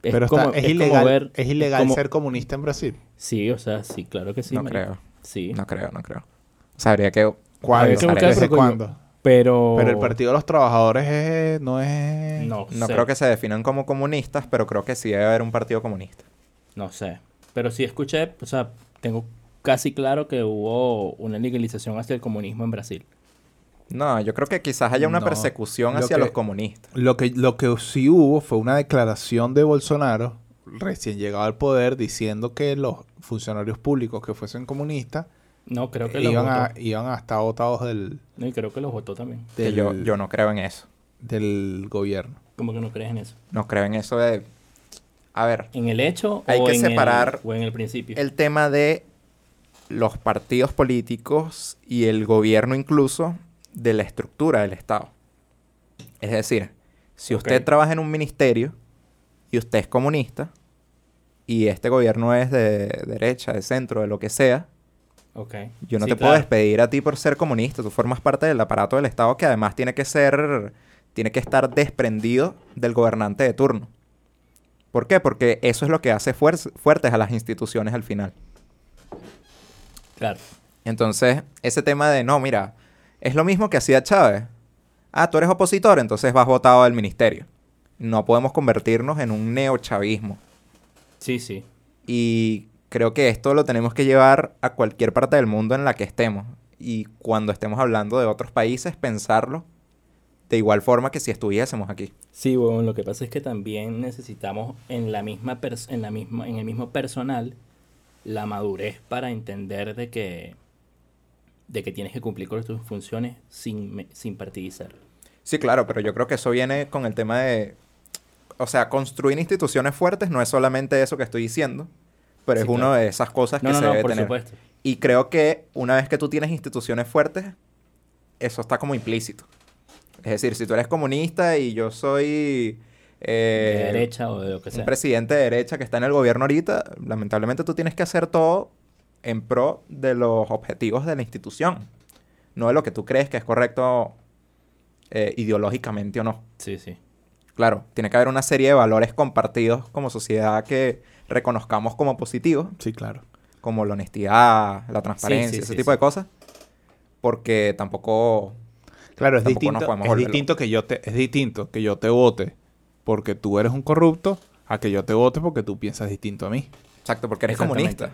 Es 0.04 0.12
pero 0.12 0.26
está- 0.26 0.46
es, 0.46 0.64
como 0.64 0.68
ilegal, 0.68 1.06
ver- 1.06 1.32
es 1.36 1.48
ilegal 1.48 1.82
como- 1.82 1.94
ser 1.96 2.10
comunista 2.10 2.56
en 2.56 2.62
Brasil. 2.64 2.96
Sí, 3.18 3.52
o 3.52 3.58
sea, 3.58 3.84
sí, 3.84 4.06
claro 4.06 4.34
que 4.34 4.42
sí. 4.44 4.56
no 4.56 4.64
creo. 4.64 4.98
Sí. 5.22 5.54
No 5.54 5.68
creo, 5.68 5.92
no 5.92 6.02
creo. 6.02 6.20
O 6.20 6.80
sea, 6.80 6.94
habría 6.94 7.12
que... 7.12 7.32
¿Cuándo? 7.62 7.84
Habría 7.84 7.98
que 8.00 8.06
buscar, 8.08 8.30
¿Desde 8.30 8.50
cuándo? 8.50 8.98
Pero... 9.22 9.76
Pero 9.78 9.92
el 9.92 10.00
Partido 10.00 10.32
de 10.32 10.34
los 10.38 10.46
Trabajadores 10.48 11.08
es- 11.08 11.62
no 11.62 11.80
es... 11.82 12.44
No, 12.48 12.66
No 12.72 12.88
sé. 12.88 12.94
creo 12.94 13.06
que 13.06 13.14
se 13.14 13.26
definan 13.26 13.62
como 13.62 13.86
comunistas, 13.86 14.48
pero 14.48 14.66
creo 14.66 14.84
que 14.84 14.96
sí 14.96 15.12
debe 15.12 15.26
haber 15.26 15.44
un 15.44 15.52
partido 15.52 15.82
comunista. 15.84 16.24
No 16.76 16.92
sé. 16.92 17.20
Pero 17.54 17.70
sí 17.70 17.84
escuché, 17.84 18.32
o 18.42 18.46
sea, 18.48 18.72
tengo 19.02 19.26
casi 19.62 19.94
claro 19.94 20.28
que 20.28 20.44
hubo 20.44 21.12
una 21.14 21.38
legalización 21.38 22.00
hacia 22.00 22.16
el 22.16 22.22
comunismo 22.22 22.64
en 22.64 22.72
Brasil. 22.72 23.06
No, 23.92 24.20
yo 24.22 24.34
creo 24.34 24.48
que 24.48 24.62
quizás 24.62 24.92
haya 24.94 25.08
una 25.08 25.20
No, 25.20 25.26
persecución 25.26 25.94
lo 25.94 26.00
hacia 26.00 26.16
que- 26.16 26.22
los 26.22 26.32
comunistas. 26.32 26.92
Lo 26.96 27.18
que, 27.18 27.30
lo 27.32 27.58
que 27.58 27.76
sí 27.80 28.10
hubo 28.10 28.42
fue 28.42 28.58
una 28.58 28.76
declaración 28.76 29.54
de 29.54 29.64
Bolsonaro, 29.64 30.38
recién 30.66 31.18
llegado 31.18 31.44
al 31.44 31.56
poder, 31.56 31.98
diciendo 31.98 32.54
que 32.54 32.76
los 32.76 32.98
funcionarios 33.20 33.78
públicos 33.78 34.26
que 34.26 34.34
fuesen 34.34 34.66
comunistas 34.66 35.26
No, 35.66 35.92
creo 35.92 36.10
que 36.10 36.20
los 36.22 36.32
iban 36.32 36.46
votó. 36.46 36.60
a, 36.60 36.72
iban 36.80 37.06
a 37.08 37.16
estar 37.16 37.40
votados 37.40 37.82
del, 37.86 38.20
No, 38.38 38.48
y 38.48 38.52
creo 38.54 38.72
que 38.74 38.82
los 38.82 38.92
votó 38.92 39.14
también. 39.14 39.42
Que 39.56 39.64
del, 39.64 39.76
yo, 39.76 39.94
yo 39.94 40.18
no 40.18 40.28
creo 40.30 40.50
en 40.52 40.58
eso. 40.60 40.88
del 41.20 41.88
gobierno. 41.90 42.36
¿Cómo 42.56 42.74
que 42.74 42.80
no 42.82 42.92
crees 42.92 43.12
en 43.12 43.18
eso? 43.20 43.36
No 43.52 43.68
creo 43.68 43.84
en 43.86 43.94
eso 43.96 44.18
de... 44.18 44.44
A 45.34 45.46
ver, 45.46 45.70
¿En 45.74 45.88
el 45.88 46.00
hecho 46.00 46.44
Hay 46.48 46.60
o, 46.60 46.66
que 46.66 46.74
en 46.74 46.82
separar 46.82 47.40
el, 47.44 47.50
o 47.50 47.54
en 47.54 47.62
el 47.64 47.72
principio? 47.72 48.16
el 48.18 48.34
tema 48.34 48.70
de 48.70 49.04
los 49.88 50.18
partidos 50.18 50.74
políticos 50.74 51.78
y 51.88 52.06
el 52.06 52.26
gobierno 52.26 52.76
incluso 52.76 53.36
de 53.74 53.94
la 53.94 54.04
estructura 54.04 54.62
del 54.62 54.74
Estado. 54.74 55.10
Es 56.20 56.32
decir, 56.32 56.72
si 57.16 57.36
usted 57.36 57.64
trabaja 57.64 57.94
en 57.94 58.00
un 58.00 58.10
ministerio 58.12 58.74
y 59.52 59.58
usted 59.58 59.80
es 59.80 59.88
comunista 59.88 60.52
y 61.48 61.68
este 61.68 61.90
gobierno 61.90 62.34
es 62.34 62.52
de 62.52 62.88
derecha, 63.08 63.54
de 63.54 63.62
centro, 63.62 64.02
de 64.02 64.08
lo 64.08 64.20
que 64.20 64.30
sea, 64.30 64.68
Ok. 65.34 65.56
yo 65.88 66.00
no 66.00 66.06
Sí, 66.06 66.12
te 66.12 66.16
puedo 66.18 66.34
despedir 66.34 66.82
a 66.82 66.90
ti 66.90 67.02
por 67.02 67.18
ser 67.18 67.38
comunista. 67.38 67.82
Tú 67.84 67.90
formas 67.90 68.20
parte 68.22 68.46
del 68.46 68.60
aparato 68.60 68.96
del 68.98 69.06
Estado 69.06 69.38
que 69.38 69.46
además 69.46 69.76
tiene 69.76 69.94
que 69.94 70.06
ser, 70.06 70.74
tiene 71.14 71.32
que 71.32 71.40
estar 71.40 71.70
desprendido 71.74 72.56
del 72.76 72.94
gobernante 72.94 73.44
de 73.44 73.54
turno. 73.54 73.88
¿Por 74.92 75.08
qué? 75.08 75.20
Porque 75.22 75.60
eso 75.62 75.86
es 75.86 75.92
lo 75.92 76.02
que 76.02 76.12
hace 76.12 76.36
fuer- 76.36 76.72
fuertes 76.76 77.14
a 77.14 77.18
las 77.18 77.32
instituciones 77.32 77.94
al 77.94 78.04
final. 78.04 78.34
Claro. 80.18 80.40
Entonces, 80.84 81.44
ese 81.62 81.82
tema 81.82 82.10
de, 82.10 82.24
no, 82.24 82.40
mira, 82.40 82.76
es 83.22 83.36
lo 83.36 83.44
mismo 83.44 83.70
que 83.70 83.78
hacía 83.78 84.04
Chávez. 84.04 84.44
Ah, 85.12 85.30
tú 85.30 85.38
eres 85.38 85.50
opositor, 85.50 86.00
entonces 86.00 86.34
vas 86.34 86.46
votado 86.46 86.84
del 86.84 86.94
ministerio. 86.94 87.46
No 87.98 88.26
podemos 88.26 88.52
convertirnos 88.52 89.20
en 89.20 89.32
un 89.32 89.54
neochavismo. 89.54 90.38
Sí, 91.20 91.40
sí. 91.40 91.64
Y 92.08 92.68
creo 92.90 93.14
que 93.14 93.30
esto 93.30 93.54
lo 93.54 93.64
tenemos 93.64 93.94
que 93.94 94.06
llevar 94.06 94.56
a 94.62 94.74
cualquier 94.74 95.14
parte 95.14 95.36
del 95.36 95.46
mundo 95.46 95.76
en 95.76 95.86
la 95.86 95.94
que 95.94 96.04
estemos. 96.04 96.46
Y 96.80 97.06
cuando 97.20 97.52
estemos 97.52 97.80
hablando 97.80 98.20
de 98.20 98.26
otros 98.26 98.52
países, 98.52 98.96
pensarlo 98.96 99.64
de 100.50 100.58
igual 100.58 100.82
forma 100.82 101.12
que 101.12 101.22
si 101.22 101.32
estuviésemos 101.32 101.90
aquí. 101.90 102.12
Sí, 102.32 102.58
bueno, 102.58 102.82
lo 102.82 102.94
que 102.94 103.04
pasa 103.04 103.24
es 103.24 103.30
que 103.30 103.40
también 103.40 104.02
necesitamos 104.02 104.76
en 104.90 105.14
la 105.14 105.24
misma 105.24 105.58
en 105.88 106.02
la 106.02 106.12
misma 106.12 106.48
en 106.48 106.58
el 106.58 106.66
mismo 106.66 106.90
personal 106.90 107.56
la 108.26 108.46
madurez 108.46 109.00
para 109.08 109.32
entender 109.32 109.96
de 109.96 110.10
que 110.10 110.56
de 111.72 111.84
que 111.84 111.92
tienes 111.92 112.12
que 112.14 112.20
cumplir 112.22 112.50
con 112.50 112.64
tus 112.64 112.82
funciones 112.82 113.38
sin 113.50 114.08
sin 114.14 114.36
partidizar. 114.36 114.94
Sí, 115.44 115.58
claro, 115.58 115.88
pero 115.88 116.02
yo 116.02 116.14
creo 116.14 116.28
que 116.28 116.36
eso 116.36 116.52
viene 116.52 116.88
con 116.90 117.06
el 117.06 117.16
tema 117.16 117.40
de... 117.40 117.76
O 118.58 118.68
sea, 118.68 118.90
construir 118.90 119.40
instituciones 119.40 119.96
fuertes 119.96 120.30
no 120.30 120.40
es 120.42 120.50
solamente 120.50 121.02
eso 121.02 121.18
que 121.18 121.24
estoy 121.24 121.42
diciendo, 121.44 121.88
pero 122.46 122.60
Sí, 122.60 122.64
es 122.66 122.70
una 122.70 122.78
claro. 122.80 122.94
de 122.94 123.08
esas 123.08 123.32
cosas 123.32 123.64
No, 123.64 123.70
que 123.70 123.74
no, 123.74 123.80
se 123.80 123.86
no, 123.86 123.92
debe 123.92 124.02
por 124.04 124.12
tener. 124.12 124.26
supuesto. 124.26 124.52
Y 124.84 124.98
creo 124.98 125.30
que 125.30 125.66
una 125.74 125.96
vez 125.96 126.08
que 126.10 126.18
tú 126.20 126.30
tienes 126.30 126.52
instituciones 126.52 127.08
fuertes, 127.08 127.46
eso 128.40 128.62
está 128.62 128.78
como 128.78 128.94
implícito. 128.94 129.46
Es 130.24 130.32
decir, 130.32 130.54
si 130.56 130.68
tú 130.68 130.74
eres 130.76 130.88
comunista 130.88 131.58
y 131.58 131.74
yo 131.74 131.90
soy... 131.90 132.80
eh, 133.22 133.76
de 133.78 133.84
derecha 133.86 134.30
o 134.32 134.42
de 134.42 134.52
lo 134.52 134.62
que 134.62 134.70
un 134.70 134.76
sea. 134.76 134.86
presidente 134.86 135.34
de 135.34 135.42
derecha 135.50 135.78
que 135.80 135.84
está 135.84 135.98
en 135.98 136.04
el 136.04 136.12
gobierno 136.12 136.44
ahorita, 136.44 136.84
lamentablemente 137.06 137.64
tú 137.64 137.74
tienes 137.74 137.96
que 137.96 138.04
hacer 138.04 138.28
todo 138.28 138.70
en 139.24 139.42
pro 139.42 139.84
de 139.90 140.16
los 140.16 140.50
objetivos 140.50 141.06
de 141.06 141.16
la 141.16 141.22
institución, 141.22 141.88
no 142.56 142.68
de 142.68 142.74
lo 142.74 142.84
que 142.84 142.92
tú 142.92 143.06
crees 143.06 143.30
que 143.30 143.38
es 143.38 143.44
correcto 143.44 144.14
eh, 145.10 145.34
ideológicamente 145.38 146.20
o 146.20 146.24
no. 146.24 146.42
Sí, 146.58 146.78
sí. 146.78 146.98
Claro, 147.56 147.84
tiene 147.94 148.10
que 148.10 148.18
haber 148.18 148.28
una 148.28 148.42
serie 148.42 148.70
de 148.70 148.74
valores 148.74 149.14
compartidos 149.14 149.90
como 149.90 150.10
sociedad 150.10 150.64
que 150.64 151.04
reconozcamos 151.28 151.96
como 151.96 152.18
positivos, 152.18 152.68
Sí, 152.80 152.94
claro. 152.94 153.22
como 153.62 153.86
la 153.86 153.94
honestidad, 153.94 154.88
la 154.90 155.02
transparencia, 155.02 155.52
sí, 155.52 155.58
ese 155.60 155.68
sí, 155.68 155.76
tipo 155.78 155.92
sí. 155.92 155.96
de 155.96 156.00
cosas, 156.00 156.26
porque 157.20 157.76
tampoco... 157.78 158.54
Claro, 159.16 159.38
es 159.38 159.44
Tampoco 159.44 159.66
nos 159.66 159.74
distinto, 159.74 159.86
podemos 159.86 160.08
es 160.08 160.16
distinto 160.16 160.56
que 160.56 160.70
yo 160.70 160.86
te, 160.86 161.08
es 161.08 161.14
distinto 161.14 161.70
que 161.70 161.84
yo 161.84 161.98
te 161.98 162.10
vote 162.10 162.56
porque 163.04 163.36
tú 163.36 163.60
eres 163.60 163.72
un 163.72 163.84
corrupto 163.84 164.40
a 164.66 164.80
que 164.80 164.90
yo 164.90 165.06
te 165.06 165.14
vote 165.14 165.40
porque 165.42 165.62
tú 165.62 165.78
piensas 165.78 166.10
distinto 166.10 166.48
a 166.48 166.50
mí. 166.50 166.70
Exacto, 167.02 167.30
porque 167.30 167.46
eres 167.46 167.58
comunista. 167.58 168.12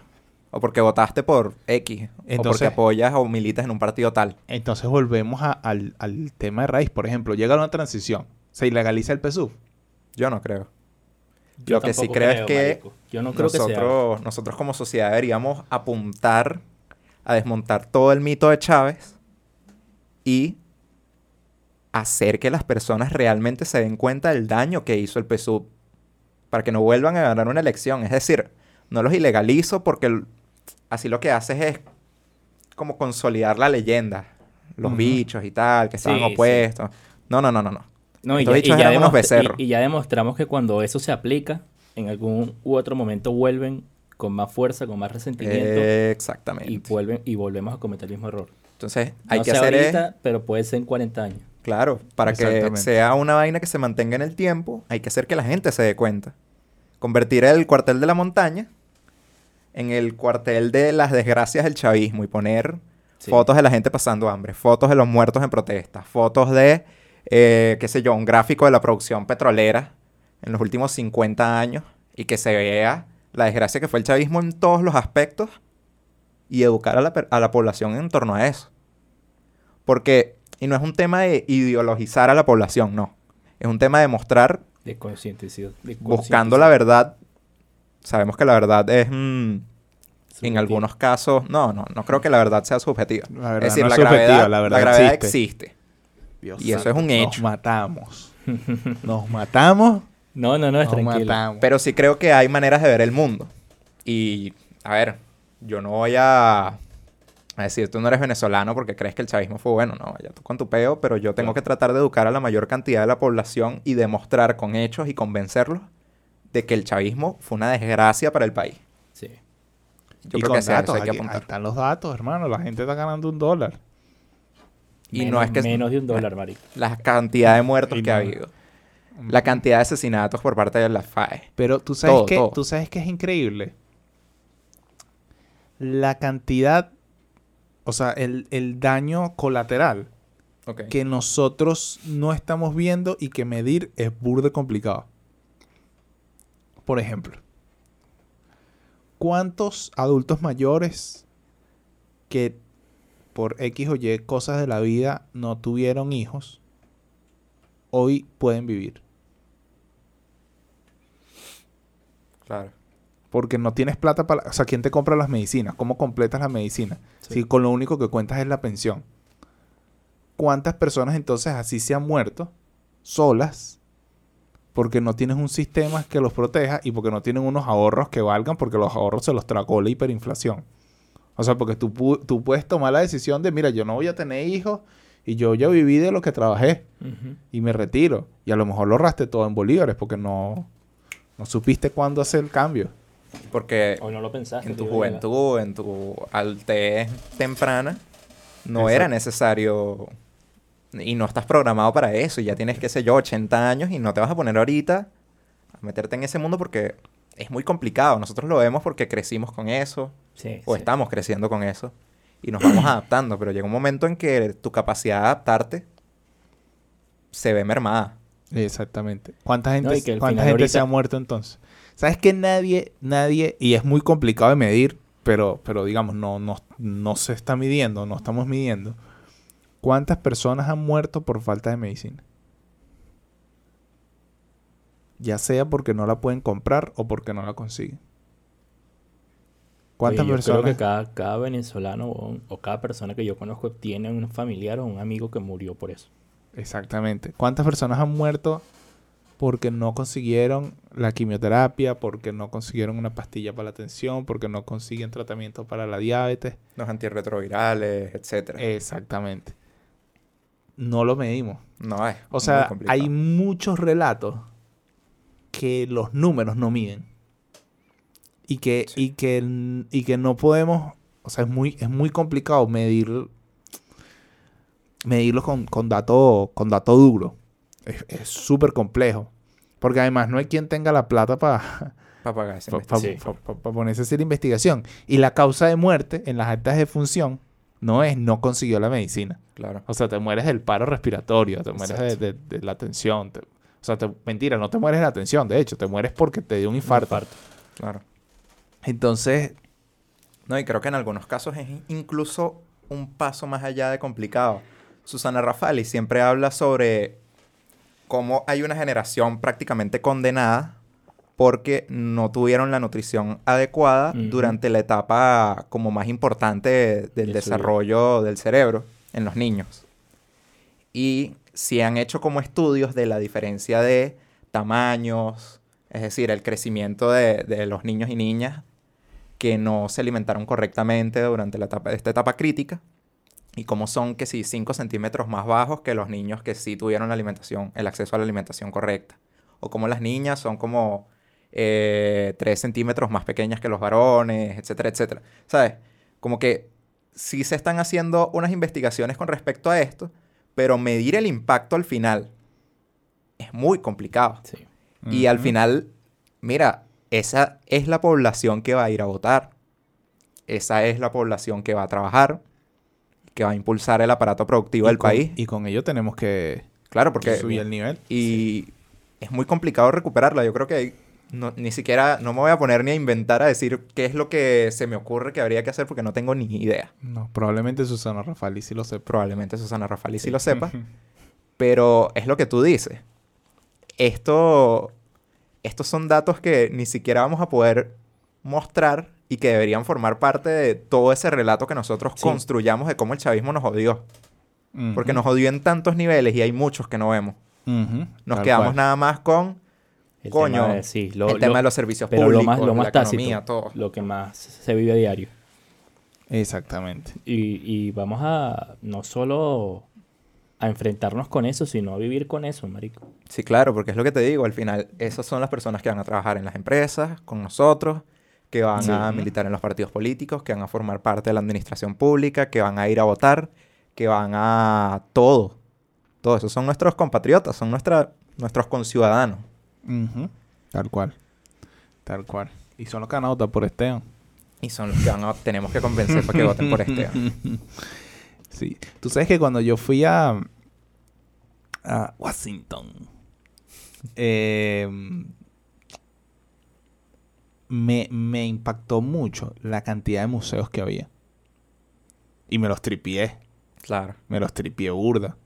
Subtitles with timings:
[0.52, 2.10] O porque votaste por X.
[2.18, 4.38] o Entonces- porque apoyas o militas en un partido tal.
[4.48, 6.90] Entonces volvemos a- al, al tema de raíz.
[6.90, 9.52] Por ejemplo, llega una transición, se ilegaliza el PSUV.
[10.16, 10.68] Yo no creo.
[11.66, 12.94] Yo Lo que sí creo es que marico.
[13.12, 13.68] yo no creo que sea.
[13.68, 16.60] nosotros, nosotros como sociedad deberíamos apuntar
[17.26, 19.16] a desmontar todo el mito de Chávez
[20.24, 20.56] y
[21.92, 25.66] hacer que las personas realmente se den cuenta del daño que hizo el PSUV
[26.50, 28.04] para que no vuelvan a ganar una elección.
[28.04, 28.50] Es decir,
[28.89, 30.21] no los ilegalizo porque
[30.89, 31.80] así lo que haces es
[32.76, 34.26] como consolidar la leyenda.
[34.76, 36.34] Los bichos y tal, que estaban Sí, sí.
[36.34, 36.89] opuestos.
[37.30, 37.84] No, no, no, no, no.
[38.23, 39.12] No, y Estos ya, y unos
[39.58, 41.62] y- y ya demostramos que cuando eso se aplica,
[41.95, 43.84] en algún u otro momento vuelven
[44.17, 46.71] con más fuerza, con más resentimiento Exactamente.
[46.71, 48.47] y vuelven y volvemos a cometer el mismo error.
[48.73, 51.39] Entonces, hay no que sé hacer es- ahorita, pero puede ser en 40 años.
[51.63, 55.26] Claro, para que sea una vaina que se mantenga en el tiempo, hay que hacer
[55.26, 56.34] que la gente se dé cuenta.
[57.00, 58.67] Convertir el cuartel de la montaña
[59.78, 62.80] en el cuartel de las desgracias del chavismo y poner
[63.20, 63.32] Sí.
[63.32, 66.84] fotos de la gente pasando hambre, fotos de los muertos en protesta, fotos de,
[67.30, 69.94] eh, qué sé yo, un gráfico de la producción petrolera
[70.44, 71.84] en los últimos 50 años
[72.16, 75.50] y que se vea la desgracia que fue el chavismo en todos los aspectos
[76.50, 78.70] y educar a la, a la población en torno a eso.
[79.86, 83.16] Porque, y no es un tema de ideologizar a la población, no.
[83.60, 84.98] Es un tema de mostrar, de
[86.00, 87.16] buscando la verdad.
[88.08, 89.58] Sabemos que la verdad es, mm,
[90.43, 93.28] en algunos casos, no, no, no creo que la verdad sea subjetiva.
[93.34, 95.65] La verdad es decir, no la, es subjetiva, gravedad, la la verdad gravedad existe.
[95.65, 95.76] existe.
[96.41, 97.41] Dios Y eso santo, es un Nos hecho.
[97.43, 98.32] matamos.
[99.04, 100.04] Nos matamos.
[100.34, 101.26] No, no, no, es Nos tranquilo.
[101.26, 101.58] matamos.
[101.60, 103.48] Pero sí creo que hay maneras de ver el mundo.
[104.06, 104.54] Y,
[104.86, 105.17] a ver,
[105.60, 109.58] yo no voy a, a decir, tú no eres venezolano porque crees que el chavismo
[109.58, 109.96] fue bueno.
[110.00, 111.56] No, ya tú con tu peo, pero yo tengo Claro.
[111.56, 115.10] que tratar de educar a la mayor cantidad de la población y demostrar con hechos
[115.10, 115.82] y convencerlos
[116.54, 118.76] de que el chavismo fue una desgracia para el país.
[119.14, 119.28] Sí.
[120.24, 121.42] Yo y creo con que eso datos, hay que ahí apuntar.
[121.42, 122.48] están los datos, hermano.
[122.48, 123.80] La gente está ganando un dólar.
[125.10, 125.62] Y menos, no es que...
[125.62, 126.60] menos de un dólar, marico.
[126.76, 128.50] La cantidad de muertos Y que ha habido.
[129.30, 131.52] La cantidad de asesinatos por parte de la FAE.
[131.56, 132.50] Pero tú sabes Todo, que todo.
[132.52, 133.74] tú sabes que es increíble.
[135.80, 136.92] La cantidad,
[137.84, 140.08] o sea, el, el daño colateral
[140.66, 140.84] Ok.
[140.90, 145.06] que nosotros no estamos viendo y que medir es burde complicado.
[146.88, 147.38] Por ejemplo,
[149.17, 151.26] ¿cuántos adultos mayores
[152.30, 152.58] que
[153.34, 156.62] por X o Y cosas de la vida no tuvieron hijos
[157.91, 159.02] hoy pueden vivir?
[162.45, 162.71] Claro.
[163.32, 164.50] Porque no tienes plata para...
[164.50, 165.76] O sea, ¿quién te compra las medicinas?
[165.76, 167.02] ¿Cómo completas la medicina?
[167.19, 167.34] Sí.
[167.34, 169.04] Si con lo único que cuentas es la pensión.
[170.38, 172.50] ¿Cuántas personas entonces así se han muerto
[173.02, 173.77] solas
[174.78, 178.22] porque no tienes un sistema que los proteja y porque no tienen unos ahorros que
[178.22, 180.63] valgan porque los ahorros se los tragó la hiperinflación?
[181.36, 181.90] O sea, porque tú,
[182.28, 184.82] tú puedes tomar la decisión de, mira, yo no voy a tener hijos
[185.26, 186.86] y yo ya viví de lo que trabajé
[187.52, 188.28] y me retiro.
[188.46, 190.68] Y a lo mejor lo ahorraste todo en bolívares porque no,
[191.40, 192.90] no supiste cuándo hacer el cambio.
[193.52, 194.70] Porque O no lo pensaste.
[194.70, 197.98] en tu juventud, en tu altez temprana,
[198.63, 198.90] no Exacto.
[198.90, 200.08] era necesario
[201.02, 202.42] y no estás programado para eso.
[202.42, 205.08] y Ya tienes, qué sé yo, 80 años y no te vas a poner ahorita
[205.74, 206.96] a meterte en ese mundo porque
[207.36, 208.20] es muy complicado.
[208.20, 210.80] Nosotros lo vemos porque crecimos con eso Sí, o sí.
[210.80, 211.92] estamos creciendo con eso
[212.42, 213.38] y nos vamos adaptando.
[213.40, 215.86] Pero llega un momento en que tu capacidad de adaptarte
[217.32, 218.18] se ve mermada.
[218.52, 219.34] Exactamente.
[219.44, 221.60] ¿Cuánta gente, No, que cuánta gente se ha muerto entonces?
[221.96, 226.56] ¿Sabes que nadie, nadie, y es muy complicado de medir, pero, pero digamos, no, no,
[226.78, 228.96] no se está midiendo, no estamos midiendo.
[229.82, 232.24] ¿Cuántas personas han muerto por falta de medicina?
[235.20, 238.00] Ya sea porque no la pueden comprar o porque no la consiguen.
[239.98, 240.62] ¿Cuántas Oye, yo personas?
[240.62, 244.80] Creo que cada, cada venezolano o, o cada persona que yo conozco tiene un familiar
[244.80, 246.10] o un amigo que murió por eso.
[246.56, 247.34] Exactamente.
[247.36, 248.62] ¿Cuántas personas han muerto
[249.38, 254.66] porque no consiguieron la quimioterapia, porque no consiguieron una pastilla para la tensión, porque no
[254.66, 256.56] consiguen tratamiento para la diabetes?
[256.76, 258.62] Los antirretrovirales, etcétera.
[258.62, 259.54] Exactamente.
[260.78, 261.58] No lo medimos.
[261.80, 262.16] no es.
[262.30, 264.36] O sea, hay muchos relatos
[265.52, 267.06] que los números no miden.
[268.48, 272.66] Y que, y que, y que no podemos, o sea, es muy, es muy complicado
[272.68, 273.28] medir,
[275.06, 277.36] medirlo con, con dato, con dato duro.
[278.08, 279.32] Es súper complejo.
[279.80, 282.62] Porque además no hay quien tenga la plata para Para pagar
[283.63, 284.84] pa- ponerse a hacer investigación.
[285.08, 287.40] Y la causa de muerte en las actas de función
[287.82, 289.40] no es no consiguió la medicina.
[289.54, 289.84] Claro.
[289.88, 292.26] O sea, te mueres del paro respiratorio, te mueres de, Exacto.
[292.50, 293.32] de- de la tensión.
[293.32, 296.12] te- o sea, te- mentira, no te mueres de la tensión, de hecho, te mueres
[296.12, 297.26] porque te dio un infarto.
[297.76, 298.02] Claro.
[298.84, 299.54] Entonces,
[300.48, 304.00] No, y creo que en algunos casos es in- incluso un paso más allá de
[304.00, 304.62] complicado.
[305.04, 307.18] Susana Rafali siempre habla sobre
[308.08, 310.77] cómo hay una generación prácticamente condenada
[311.38, 318.38] porque no tuvieron la nutrición adecuada durante la etapa como más importante del desarrollo del
[318.38, 319.86] cerebro en los niños.
[320.93, 324.17] Y si han hecho como estudios de la diferencia de
[324.50, 328.63] tamaños, es decir, el crecimiento de, de los niños y niñas
[329.38, 332.82] que no se alimentaron correctamente durante la etapa, esta etapa crítica
[333.56, 337.10] y cómo son que sí 5 centímetros más bajos que los niños que sí tuvieron
[337.10, 339.19] la alimentación, el acceso a la alimentación correcta.
[339.60, 341.08] O como las niñas son como
[341.60, 345.22] eh, 3 centímetros más pequeñas que los varones, etcétera, etcétera.
[345.48, 345.74] ¿Sabes?
[346.20, 346.70] Como que
[347.15, 350.12] sí se están haciendo unas investigaciones con respecto a esto,
[350.56, 352.30] pero medir el impacto al final
[353.39, 354.39] es muy complicado.
[354.43, 354.65] Sí.
[355.10, 355.88] Y al final,
[356.41, 359.50] mira, esa es la población que va a ir a votar.
[360.48, 362.41] Esa es la población que va a trabajar,
[363.34, 365.32] que va a impulsar el aparato productivo Y del con- país.
[365.36, 367.36] Y con ello tenemos que Claro, porque...
[367.38, 368.00] subir el nivel.
[368.10, 368.70] Y
[369.20, 370.43] es muy complicado recuperarla.
[370.46, 370.93] Yo creo que hay-
[371.32, 374.13] no- ni siquiera, no me voy a poner ni a inventar a decir qué es
[374.13, 376.94] lo que se me ocurre que habría que hacer porque no tengo ni idea.
[377.02, 379.04] No, probablemente Susana Rafali sí lo sepa.
[379.06, 380.72] Probablemente Susana Rafali sí lo sepa.
[381.58, 383.00] Pero es lo que tú dices.
[383.98, 384.92] Esto,
[385.63, 387.96] estos son datos que ni siquiera vamos a poder
[388.44, 392.22] mostrar y que deberían formar parte de todo ese relato que nosotros Sí.
[392.22, 394.04] construyamos de cómo el chavismo nos odió.
[394.94, 397.34] Porque nos odió en tantos niveles y hay muchos que no vemos.
[397.66, 398.76] Nos tal quedamos cual.
[398.76, 399.60] nada más con
[400.24, 402.52] El Coño, tema de, sí, lo- el lo- tema de los servicios pero públicos, lo
[402.52, 403.72] más, lo más la tácito, economía, todo.
[403.76, 405.30] lo que más se vive a diario.
[406.30, 407.14] Exactamente.
[407.26, 409.84] Y, y vamos a no solo
[410.60, 413.02] a enfrentarnos con eso, sino a vivir con eso, marico.
[413.30, 415.90] Sí, claro, porque es lo que te digo, al final esas son las personas que
[415.90, 418.02] van a trabajar en las empresas, con nosotros,
[418.50, 418.92] que van Sí.
[418.92, 422.50] a militar en los partidos políticos, que van a formar parte de la administración pública,
[422.50, 423.50] que van a ir a votar,
[423.94, 425.56] que van a todo.
[426.22, 429.40] Todo eso son nuestros compatriotas, son nuestra, nuestros conciudadanos.
[429.88, 430.30] Ujú,
[430.71, 431.13] Tal cual.
[432.04, 432.50] Tal cual.
[432.78, 434.04] Y son los que van a votar por Esteban.
[434.62, 437.10] Y son los que van a- tenemos que convencer para que voten por este.
[438.50, 438.78] Sí.
[439.00, 440.39] Tú sabes que cuando yo fui a,
[441.84, 442.91] a Washington,
[444.15, 444.89] eh,
[447.67, 451.10] me, me impactó mucho la cantidad de museos que había.
[452.50, 453.38] Y me los tripié.
[453.82, 454.15] Claro.
[454.28, 455.38] Me los tripié burda.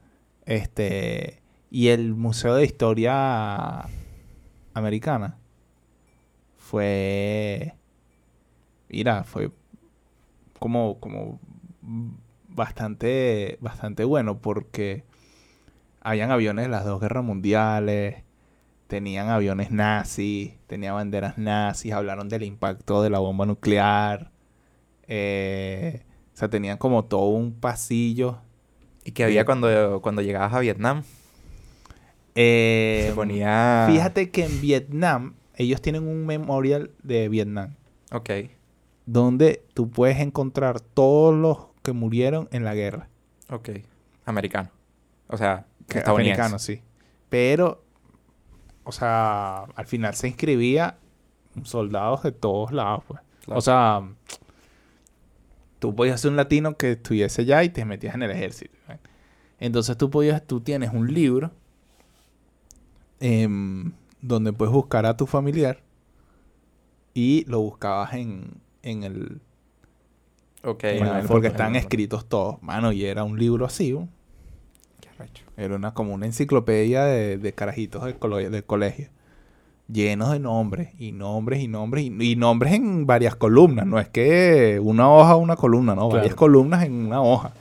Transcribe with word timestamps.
Este. 0.46 1.42
Y 1.70 1.88
el 1.88 2.14
Museo 2.14 2.56
de 2.56 2.66
Historia 2.66 3.86
Americana 4.74 5.38
fue. 6.58 7.74
Mira, 8.90 9.24
fue 9.24 9.52
como, 10.60 11.00
como 11.00 11.40
bastante, 12.48 13.58
bastante 13.62 14.04
bueno 14.04 14.40
porque 14.40 15.04
habían 16.02 16.32
aviones 16.32 16.66
de 16.66 16.70
las 16.70 16.86
dos 16.86 17.02
guerras 17.02 17.24
mundiales, 17.24 18.24
tenían 18.88 19.30
aviones 19.30 19.72
nazis, 19.72 20.54
tenían 20.68 20.96
banderas 20.96 21.38
nazis, 21.38 21.94
hablaron 21.94 22.30
del 22.30 22.44
impacto 22.44 23.02
de 23.02 23.10
la 23.10 23.20
bomba 23.20 23.46
nuclear, 23.46 24.32
eh, 25.08 26.04
o 26.34 26.38
sea, 26.38 26.50
tenían 26.50 26.78
como 26.78 27.06
todo 27.06 27.30
un 27.30 27.54
pasillo. 27.54 28.40
Y 29.04 29.12
que 29.12 29.24
había 29.24 29.46
cuando, 29.46 30.00
cuando 30.02 30.22
llegabas 30.22 30.54
a 30.54 30.60
Vietnam. 30.60 31.04
Eh, 32.36 33.06
se 33.10 33.14
ponía... 33.16 33.86
Fíjate 33.90 34.30
que 34.32 34.46
en 34.46 34.62
Vietnam, 34.62 35.34
ellos 35.56 35.82
tienen 35.82 36.08
un 36.08 36.26
memorial 36.26 36.92
de 37.04 37.28
Vietnam, 37.30 37.76
Ok. 38.12 38.30
donde 39.06 39.64
tú 39.74 39.90
puedes 39.90 40.20
encontrar 40.20 40.80
todos 40.80 41.36
los 41.36 41.68
que 41.84 41.92
murieron 41.94 42.48
en 42.52 42.64
la 42.64 42.74
guerra. 42.76 43.10
Ok. 43.50 43.70
Americano. 44.26 44.70
O 45.28 45.38
sea, 45.38 45.66
Que-. 45.88 46.04
Americanos, 46.06 46.62
sí. 46.62 46.82
Pero, 47.30 47.84
o 48.84 48.92
sea, 48.92 49.64
al 49.76 49.86
final 49.86 50.14
se 50.16 50.28
inscribía 50.28 50.98
soldados 51.64 52.24
de 52.24 52.32
todos 52.32 52.72
lados, 52.72 53.04
pues. 53.08 53.20
Claro. 53.44 53.58
O 53.58 53.62
sea, 53.62 54.02
tú 55.80 55.96
podías 55.96 56.22
ser 56.22 56.32
un 56.32 56.38
latino 56.38 56.76
que 56.78 56.92
estuviese 56.92 57.42
allá 57.42 57.64
y 57.64 57.70
te 57.70 57.84
metías 57.86 58.16
en 58.16 58.24
el 58.24 58.32
ejército. 58.32 58.78
¿eh? 58.90 58.98
Entonces 59.60 59.98
tú 59.98 60.10
podías, 60.10 60.46
tú 60.46 60.62
tienes 60.62 60.92
un 60.94 61.12
libro 61.14 61.52
em, 63.22 63.94
donde 64.22 64.52
puedes 64.52 64.74
buscar 64.74 65.06
a 65.06 65.16
tu 65.16 65.26
familiar 65.26 65.80
y 67.14 67.46
lo 67.48 67.62
buscabas 67.62 68.14
en, 68.16 68.52
en 68.84 69.04
el... 69.04 69.40
Ok. 70.64 70.84
en 70.84 71.00
Bueno, 71.00 71.16
el- 71.16 71.22
foto, 71.24 71.34
porque 71.34 71.48
están 71.48 71.76
escritos 71.76 72.26
todos. 72.28 72.62
Mano, 72.62 72.92
y 72.92 73.06
era 73.06 73.24
un 73.24 73.40
libro 73.40 73.66
así, 73.66 73.92
¿no? 73.94 74.08
Qué 75.00 75.10
arrecho. 75.10 75.44
Era 75.58 75.76
una, 75.76 75.94
como 75.94 76.14
una 76.14 76.26
enciclopedia 76.26 77.04
de, 77.06 77.38
de 77.38 77.54
carajitos 77.54 78.04
del, 78.04 78.20
colo- 78.20 78.50
del 78.50 78.64
colegio. 78.66 79.08
Llenos 79.88 80.32
de 80.32 80.40
nombres, 80.40 80.90
y 81.00 81.12
nombres, 81.12 81.62
y 81.62 81.68
nombres, 81.68 82.06
y, 82.06 82.32
y 82.32 82.36
nombres 82.38 82.74
en 82.74 83.06
varias 83.06 83.36
columnas. 83.36 83.86
No 83.86 84.00
es 84.00 84.08
que 84.08 84.80
una 84.82 85.10
hoja, 85.12 85.36
una 85.36 85.56
columna, 85.58 85.96
no. 85.96 86.08
Varias 86.08 86.28
Claro. 86.28 86.36
columnas 86.38 86.84
en 86.86 86.94
una 87.08 87.22
hoja. 87.22 87.52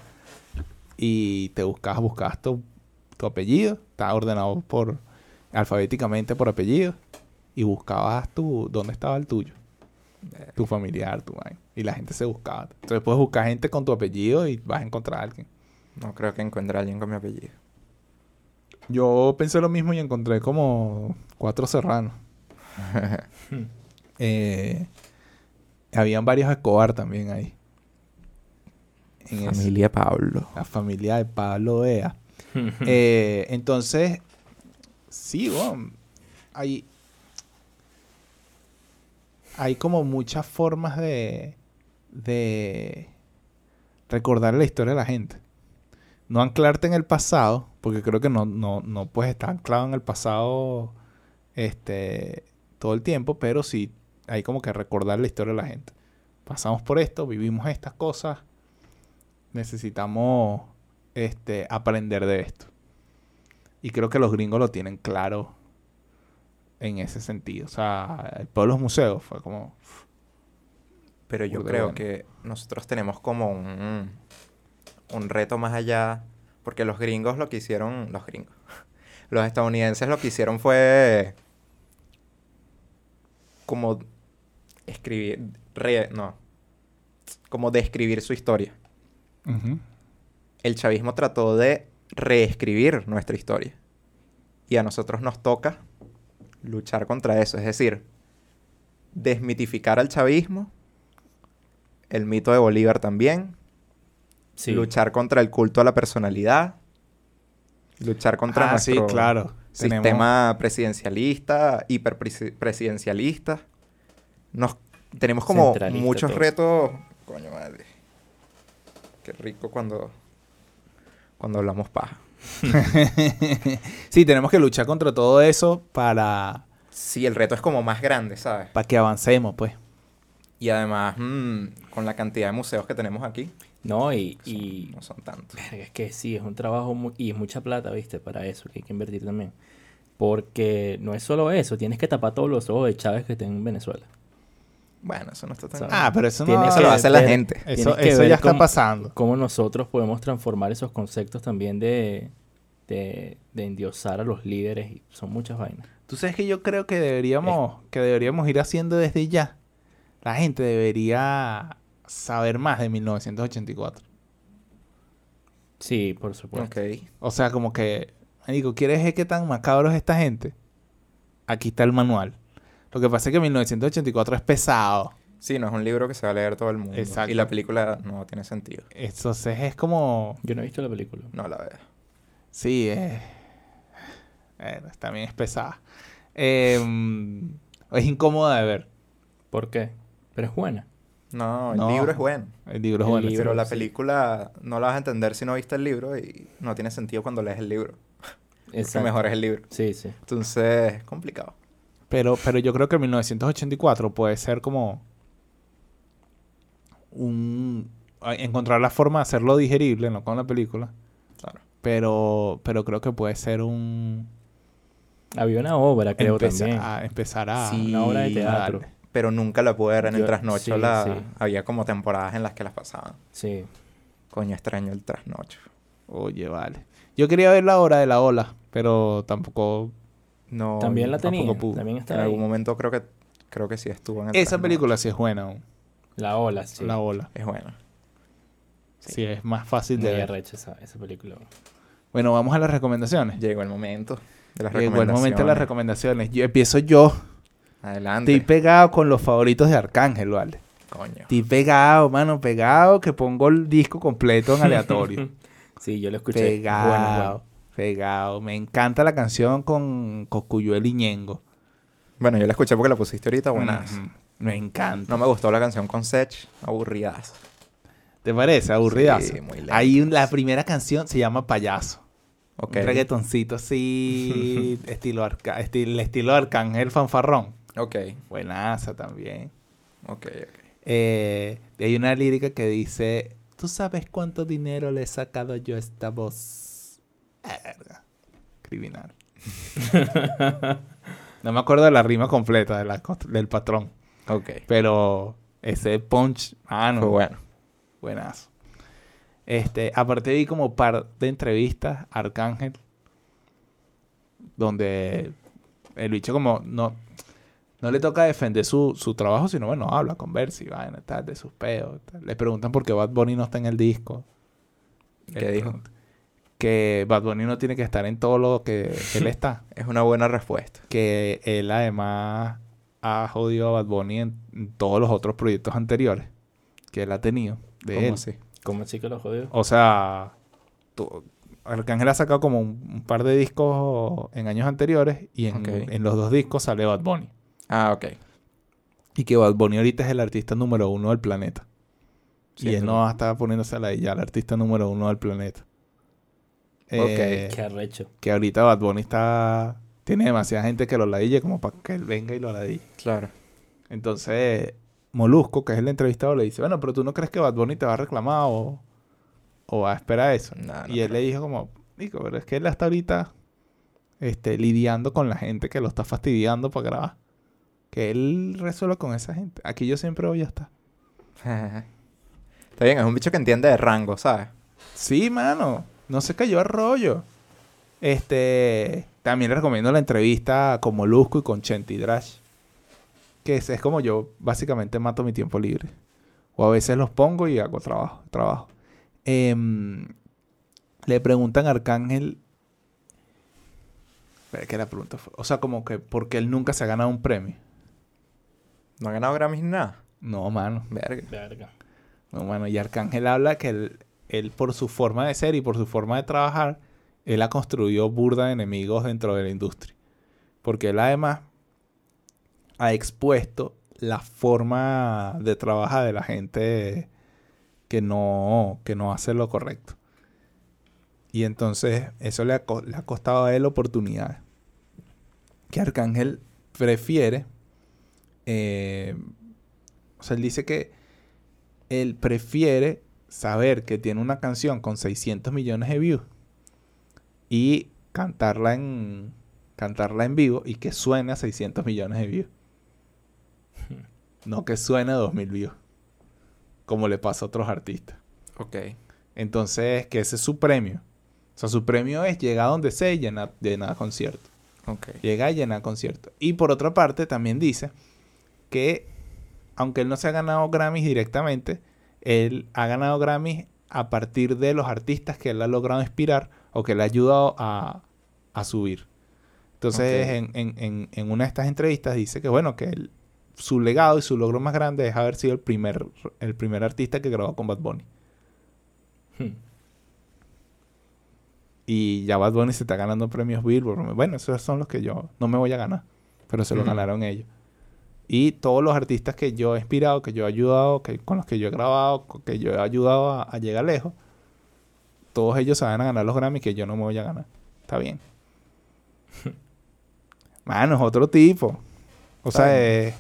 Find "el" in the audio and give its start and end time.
9.17-9.27, 46.95-47.05, 49.95-50.03, 52.95-53.03, 68.39-68.47, 90.63-90.75, 102.09-102.27, 105.41-105.49, 127.27-127.35, 171.85-171.93, 176.71-176.77, 191.73-191.79, 192.67-192.83, 193.07-193.11, 195.77-195.85, 197.59-197.69, 199.33-199.41, 220.17-220.21, 224.93-225.03, 234.31-234.37, 243.63-243.69, 245.03-245.09, 253.49-253.69, 305.97-306.11, 313.67-313.77, 340.11-340.21, 344.13-344.21, 355.79-355.89, 475.55-475.61, 476.41-476.55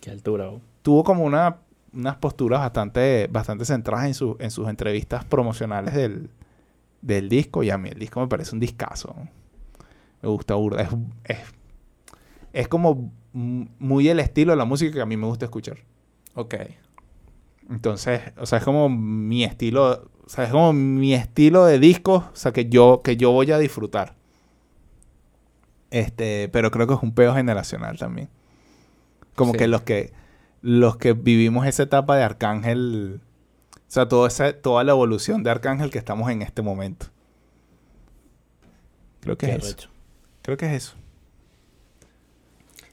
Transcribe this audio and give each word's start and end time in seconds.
Qué 0.00 0.10
altura, 0.10 0.48
oh. 0.48 0.60
tuvo 0.82 1.04
como 1.04 1.24
una, 1.24 1.58
unas 1.92 2.16
posturas 2.16 2.60
bastante, 2.60 3.28
bastante 3.30 3.64
centradas 3.66 4.06
en, 4.06 4.14
su- 4.14 4.36
en 4.40 4.50
sus 4.50 4.66
entrevistas 4.68 5.24
promocionales 5.26 5.92
del, 5.94 6.30
del 7.02 7.28
disco. 7.28 7.62
Y 7.62 7.70
a 7.70 7.76
mí 7.76 7.90
el 7.90 7.98
disco 7.98 8.20
me 8.20 8.28
parece 8.28 8.54
un 8.54 8.60
discazo. 8.60 9.14
Me 10.22 10.28
gusta 10.30 10.54
burda. 10.54 10.82
Es, 10.82 10.88
es, 11.24 11.38
es 12.54 12.68
como 12.68 13.10
muy 13.32 14.08
el 14.08 14.20
estilo 14.20 14.52
de 14.52 14.56
la 14.56 14.64
música 14.64 14.92
que 14.92 15.00
a 15.00 15.06
mí 15.06 15.16
me 15.16 15.26
gusta 15.26 15.44
escuchar. 15.46 15.78
Ok. 16.34 16.54
Entonces, 17.68 18.20
o 18.36 18.46
sea, 18.46 18.58
es 18.58 18.64
como 18.64 18.88
mi 18.88 19.44
estilo, 19.44 20.10
o 20.24 20.28
sea, 20.28 20.44
es 20.44 20.50
como 20.50 20.72
mi 20.72 21.14
estilo 21.14 21.64
de 21.66 21.78
disco, 21.78 22.28
o 22.32 22.36
sea, 22.36 22.52
que 22.52 22.68
yo, 22.68 23.02
que 23.04 23.16
yo 23.16 23.30
voy 23.30 23.50
a 23.52 23.58
disfrutar. 23.58 24.16
Este, 25.90 26.48
pero 26.52 26.70
creo 26.70 26.86
que 26.86 26.94
es 26.94 27.02
un 27.02 27.12
peo 27.14 27.34
generacional 27.34 27.98
también. 27.98 28.28
Como 29.34 29.52
Sí. 29.52 29.58
que 29.58 29.68
los 29.68 29.82
que 29.82 30.12
los 30.62 30.96
que 30.98 31.14
vivimos 31.14 31.66
esa 31.66 31.84
etapa 31.84 32.16
de 32.16 32.22
Arcángel, 32.22 33.20
o 33.74 33.78
sea, 33.86 34.08
toda 34.08 34.28
esa, 34.28 34.52
toda 34.52 34.84
la 34.84 34.92
evolución 34.92 35.42
de 35.42 35.50
Arcángel 35.50 35.90
que 35.90 35.98
estamos 35.98 36.30
en 36.30 36.42
este 36.42 36.60
momento. 36.60 37.06
Creo 39.20 39.38
que 39.38 39.46
Qué 39.46 39.54
es 39.54 39.64
eso. 39.64 39.88
Creo 40.42 40.56
que 40.58 40.66
es 40.66 40.72
eso. 40.72 40.96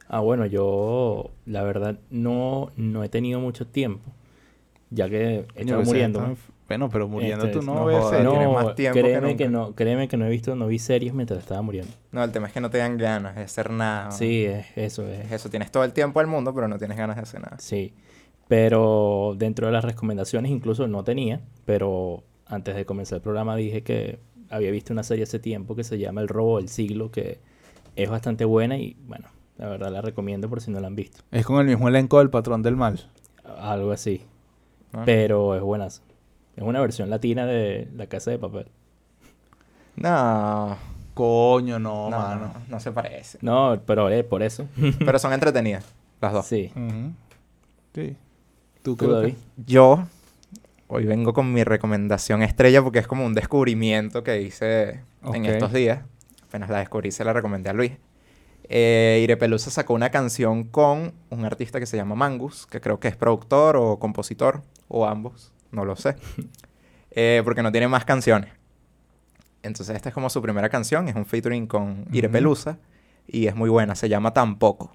Ah, 0.09 0.19
bueno, 0.21 0.45
yo 0.45 1.31
la 1.45 1.63
verdad 1.63 1.99
no, 2.09 2.71
no 2.77 3.03
he 3.03 3.09
tenido 3.09 3.39
mucho 3.39 3.67
tiempo, 3.67 4.09
ya 4.89 5.09
que 5.09 5.45
Coño, 5.53 5.61
estaba 5.61 5.81
ese 5.81 5.89
muriendo. 5.91 6.35
Bueno, 6.67 6.89
pero 6.89 7.07
muriendo 7.07 7.45
Este, 7.45 7.59
tú 7.59 7.65
no, 7.65 7.75
no 7.75 7.85
ves 7.85 8.03
series. 8.09 8.29
tienes 8.29 8.47
No, 8.47 8.53
más 8.53 8.75
tiempo 8.75 8.99
créeme 8.99 9.35
que, 9.37 9.45
nunca. 9.47 9.57
no, 9.69 9.75
créeme 9.75 10.07
que 10.09 10.17
no 10.17 10.25
he 10.25 10.29
visto, 10.29 10.55
no 10.55 10.67
vi 10.67 10.79
series 10.79 11.13
mientras 11.13 11.39
estaba 11.39 11.61
muriendo. 11.61 11.91
No, 12.11 12.23
el 12.23 12.31
tema 12.31 12.47
es 12.47 12.53
que 12.53 12.59
no 12.59 12.69
te 12.69 12.77
dan 12.79 12.97
ganas 12.97 13.35
de 13.35 13.43
hacer 13.43 13.69
nada. 13.71 14.11
Sí, 14.11 14.43
es 14.45 14.65
eso, 14.75 15.07
Es 15.07 15.25
es 15.27 15.31
eso. 15.31 15.49
Tienes 15.49 15.71
todo 15.71 15.83
el 15.85 15.93
tiempo 15.93 16.19
del 16.19 16.27
mundo, 16.27 16.53
pero 16.53 16.67
no 16.67 16.77
tienes 16.77 16.97
ganas 16.97 17.15
de 17.15 17.21
hacer 17.21 17.39
nada. 17.41 17.57
Sí, 17.59 17.93
pero 18.47 19.35
dentro 19.37 19.67
de 19.67 19.73
las 19.73 19.83
recomendaciones 19.83 20.51
incluso 20.51 20.87
no 20.87 21.03
tenía, 21.03 21.41
pero 21.65 22.23
antes 22.45 22.75
de 22.75 22.85
comenzar 22.85 23.17
el 23.17 23.21
programa 23.21 23.55
dije 23.55 23.83
que 23.83 24.19
había 24.49 24.71
visto 24.71 24.93
una 24.93 25.03
serie 25.03 25.23
hace 25.23 25.39
tiempo 25.39 25.75
que 25.75 25.83
se 25.83 25.97
llama 25.97 26.21
El 26.21 26.27
robo 26.29 26.57
del 26.57 26.69
siglo, 26.69 27.11
que 27.11 27.39
es 27.95 28.09
bastante 28.09 28.45
buena 28.45 28.77
y 28.77 28.95
bueno, 29.05 29.27
la 29.57 29.67
verdad 29.67 29.91
la 29.91 30.01
recomiendo 30.01 30.49
por 30.49 30.61
si 30.61 30.71
no 30.71 30.79
la 30.79 30.87
han 30.87 30.95
visto. 30.95 31.21
Es 31.31 31.45
con 31.45 31.59
el 31.59 31.67
mismo 31.67 31.87
elenco 31.87 32.19
del 32.19 32.29
Patrón 32.29 32.61
del 32.61 32.75
Mal. 32.75 33.09
Algo 33.59 33.91
así, 33.91 34.21
¿no? 34.93 35.03
pero 35.05 35.55
es 35.55 35.61
buena. 35.61 35.87
Es 35.87 36.03
una 36.57 36.81
versión 36.81 37.09
latina 37.09 37.45
de 37.45 37.87
La 37.95 38.07
Casa 38.07 38.31
de 38.31 38.39
Papel. 38.39 38.67
No, 39.95 40.77
Coño, 41.17 41.79
no, 41.79 42.11
no, 42.11 42.17
mano. 42.19 42.53
no 42.67 42.79
se 42.79 42.91
parece. 42.91 43.39
No, 43.41 43.81
pero 43.87 44.09
eh, 44.09 44.23
por 44.23 44.43
eso. 44.43 44.67
Pero 44.99 45.17
son 45.17 45.33
entretenidas, 45.33 45.83
las 46.21 46.31
dos. 46.31 46.45
Sí. 46.45 46.71
Sí. 47.95 48.15
¿Tú, 48.83 48.95
¿Tú, 48.95 49.11
David? 49.11 49.33
Yo 49.65 50.05
hoy 50.87 51.05
vengo 51.05 51.33
con 51.33 51.51
mi 51.51 51.63
recomendación 51.63 52.43
estrella 52.43 52.83
porque 52.83 52.99
es 52.99 53.07
como 53.07 53.25
un 53.25 53.33
descubrimiento 53.33 54.23
que 54.23 54.43
hice 54.43 55.01
en 55.33 55.45
estos 55.47 55.73
días. 55.73 56.03
Apenas 56.47 56.69
la 56.69 56.79
descubrí, 56.79 57.11
se 57.11 57.25
la 57.25 57.33
recomendé 57.33 57.71
a 57.71 57.73
Luis. 57.73 57.93
Eh, 58.69 59.21
Irepelusa 59.23 59.71
sacó 59.71 59.93
una 59.93 60.09
canción 60.09 60.65
con 60.65 61.13
un 61.29 61.45
artista 61.45 61.79
que 61.79 61.85
se 61.85 61.97
llama 61.97 62.15
Mangus, 62.15 62.67
que 62.67 62.81
creo 62.81 62.99
que 62.99 63.07
es 63.07 63.15
productor 63.15 63.77
o 63.77 63.97
compositor, 63.99 64.61
o 64.87 65.05
ambos, 65.05 65.53
no 65.71 65.85
lo 65.85 65.95
sé. 65.95 66.15
Eh, 67.19 67.41
porque 67.43 67.63
no 67.63 67.71
tiene 67.71 67.87
más 67.87 68.05
canciones. 68.05 68.51
Entonces 69.63 69.95
esta 69.95 70.09
es 70.09 70.13
como 70.13 70.29
su 70.29 70.39
primera 70.39 70.69
canción, 70.69 71.07
es 71.07 71.15
un 71.15 71.25
featuring 71.25 71.65
con 71.65 72.05
Irepelusa 72.11 72.77
y 73.25 73.47
es 73.47 73.55
muy 73.55 73.71
buena, 73.71 73.95
se 73.95 74.07
llama 74.07 74.33
Tampoco. 74.33 74.91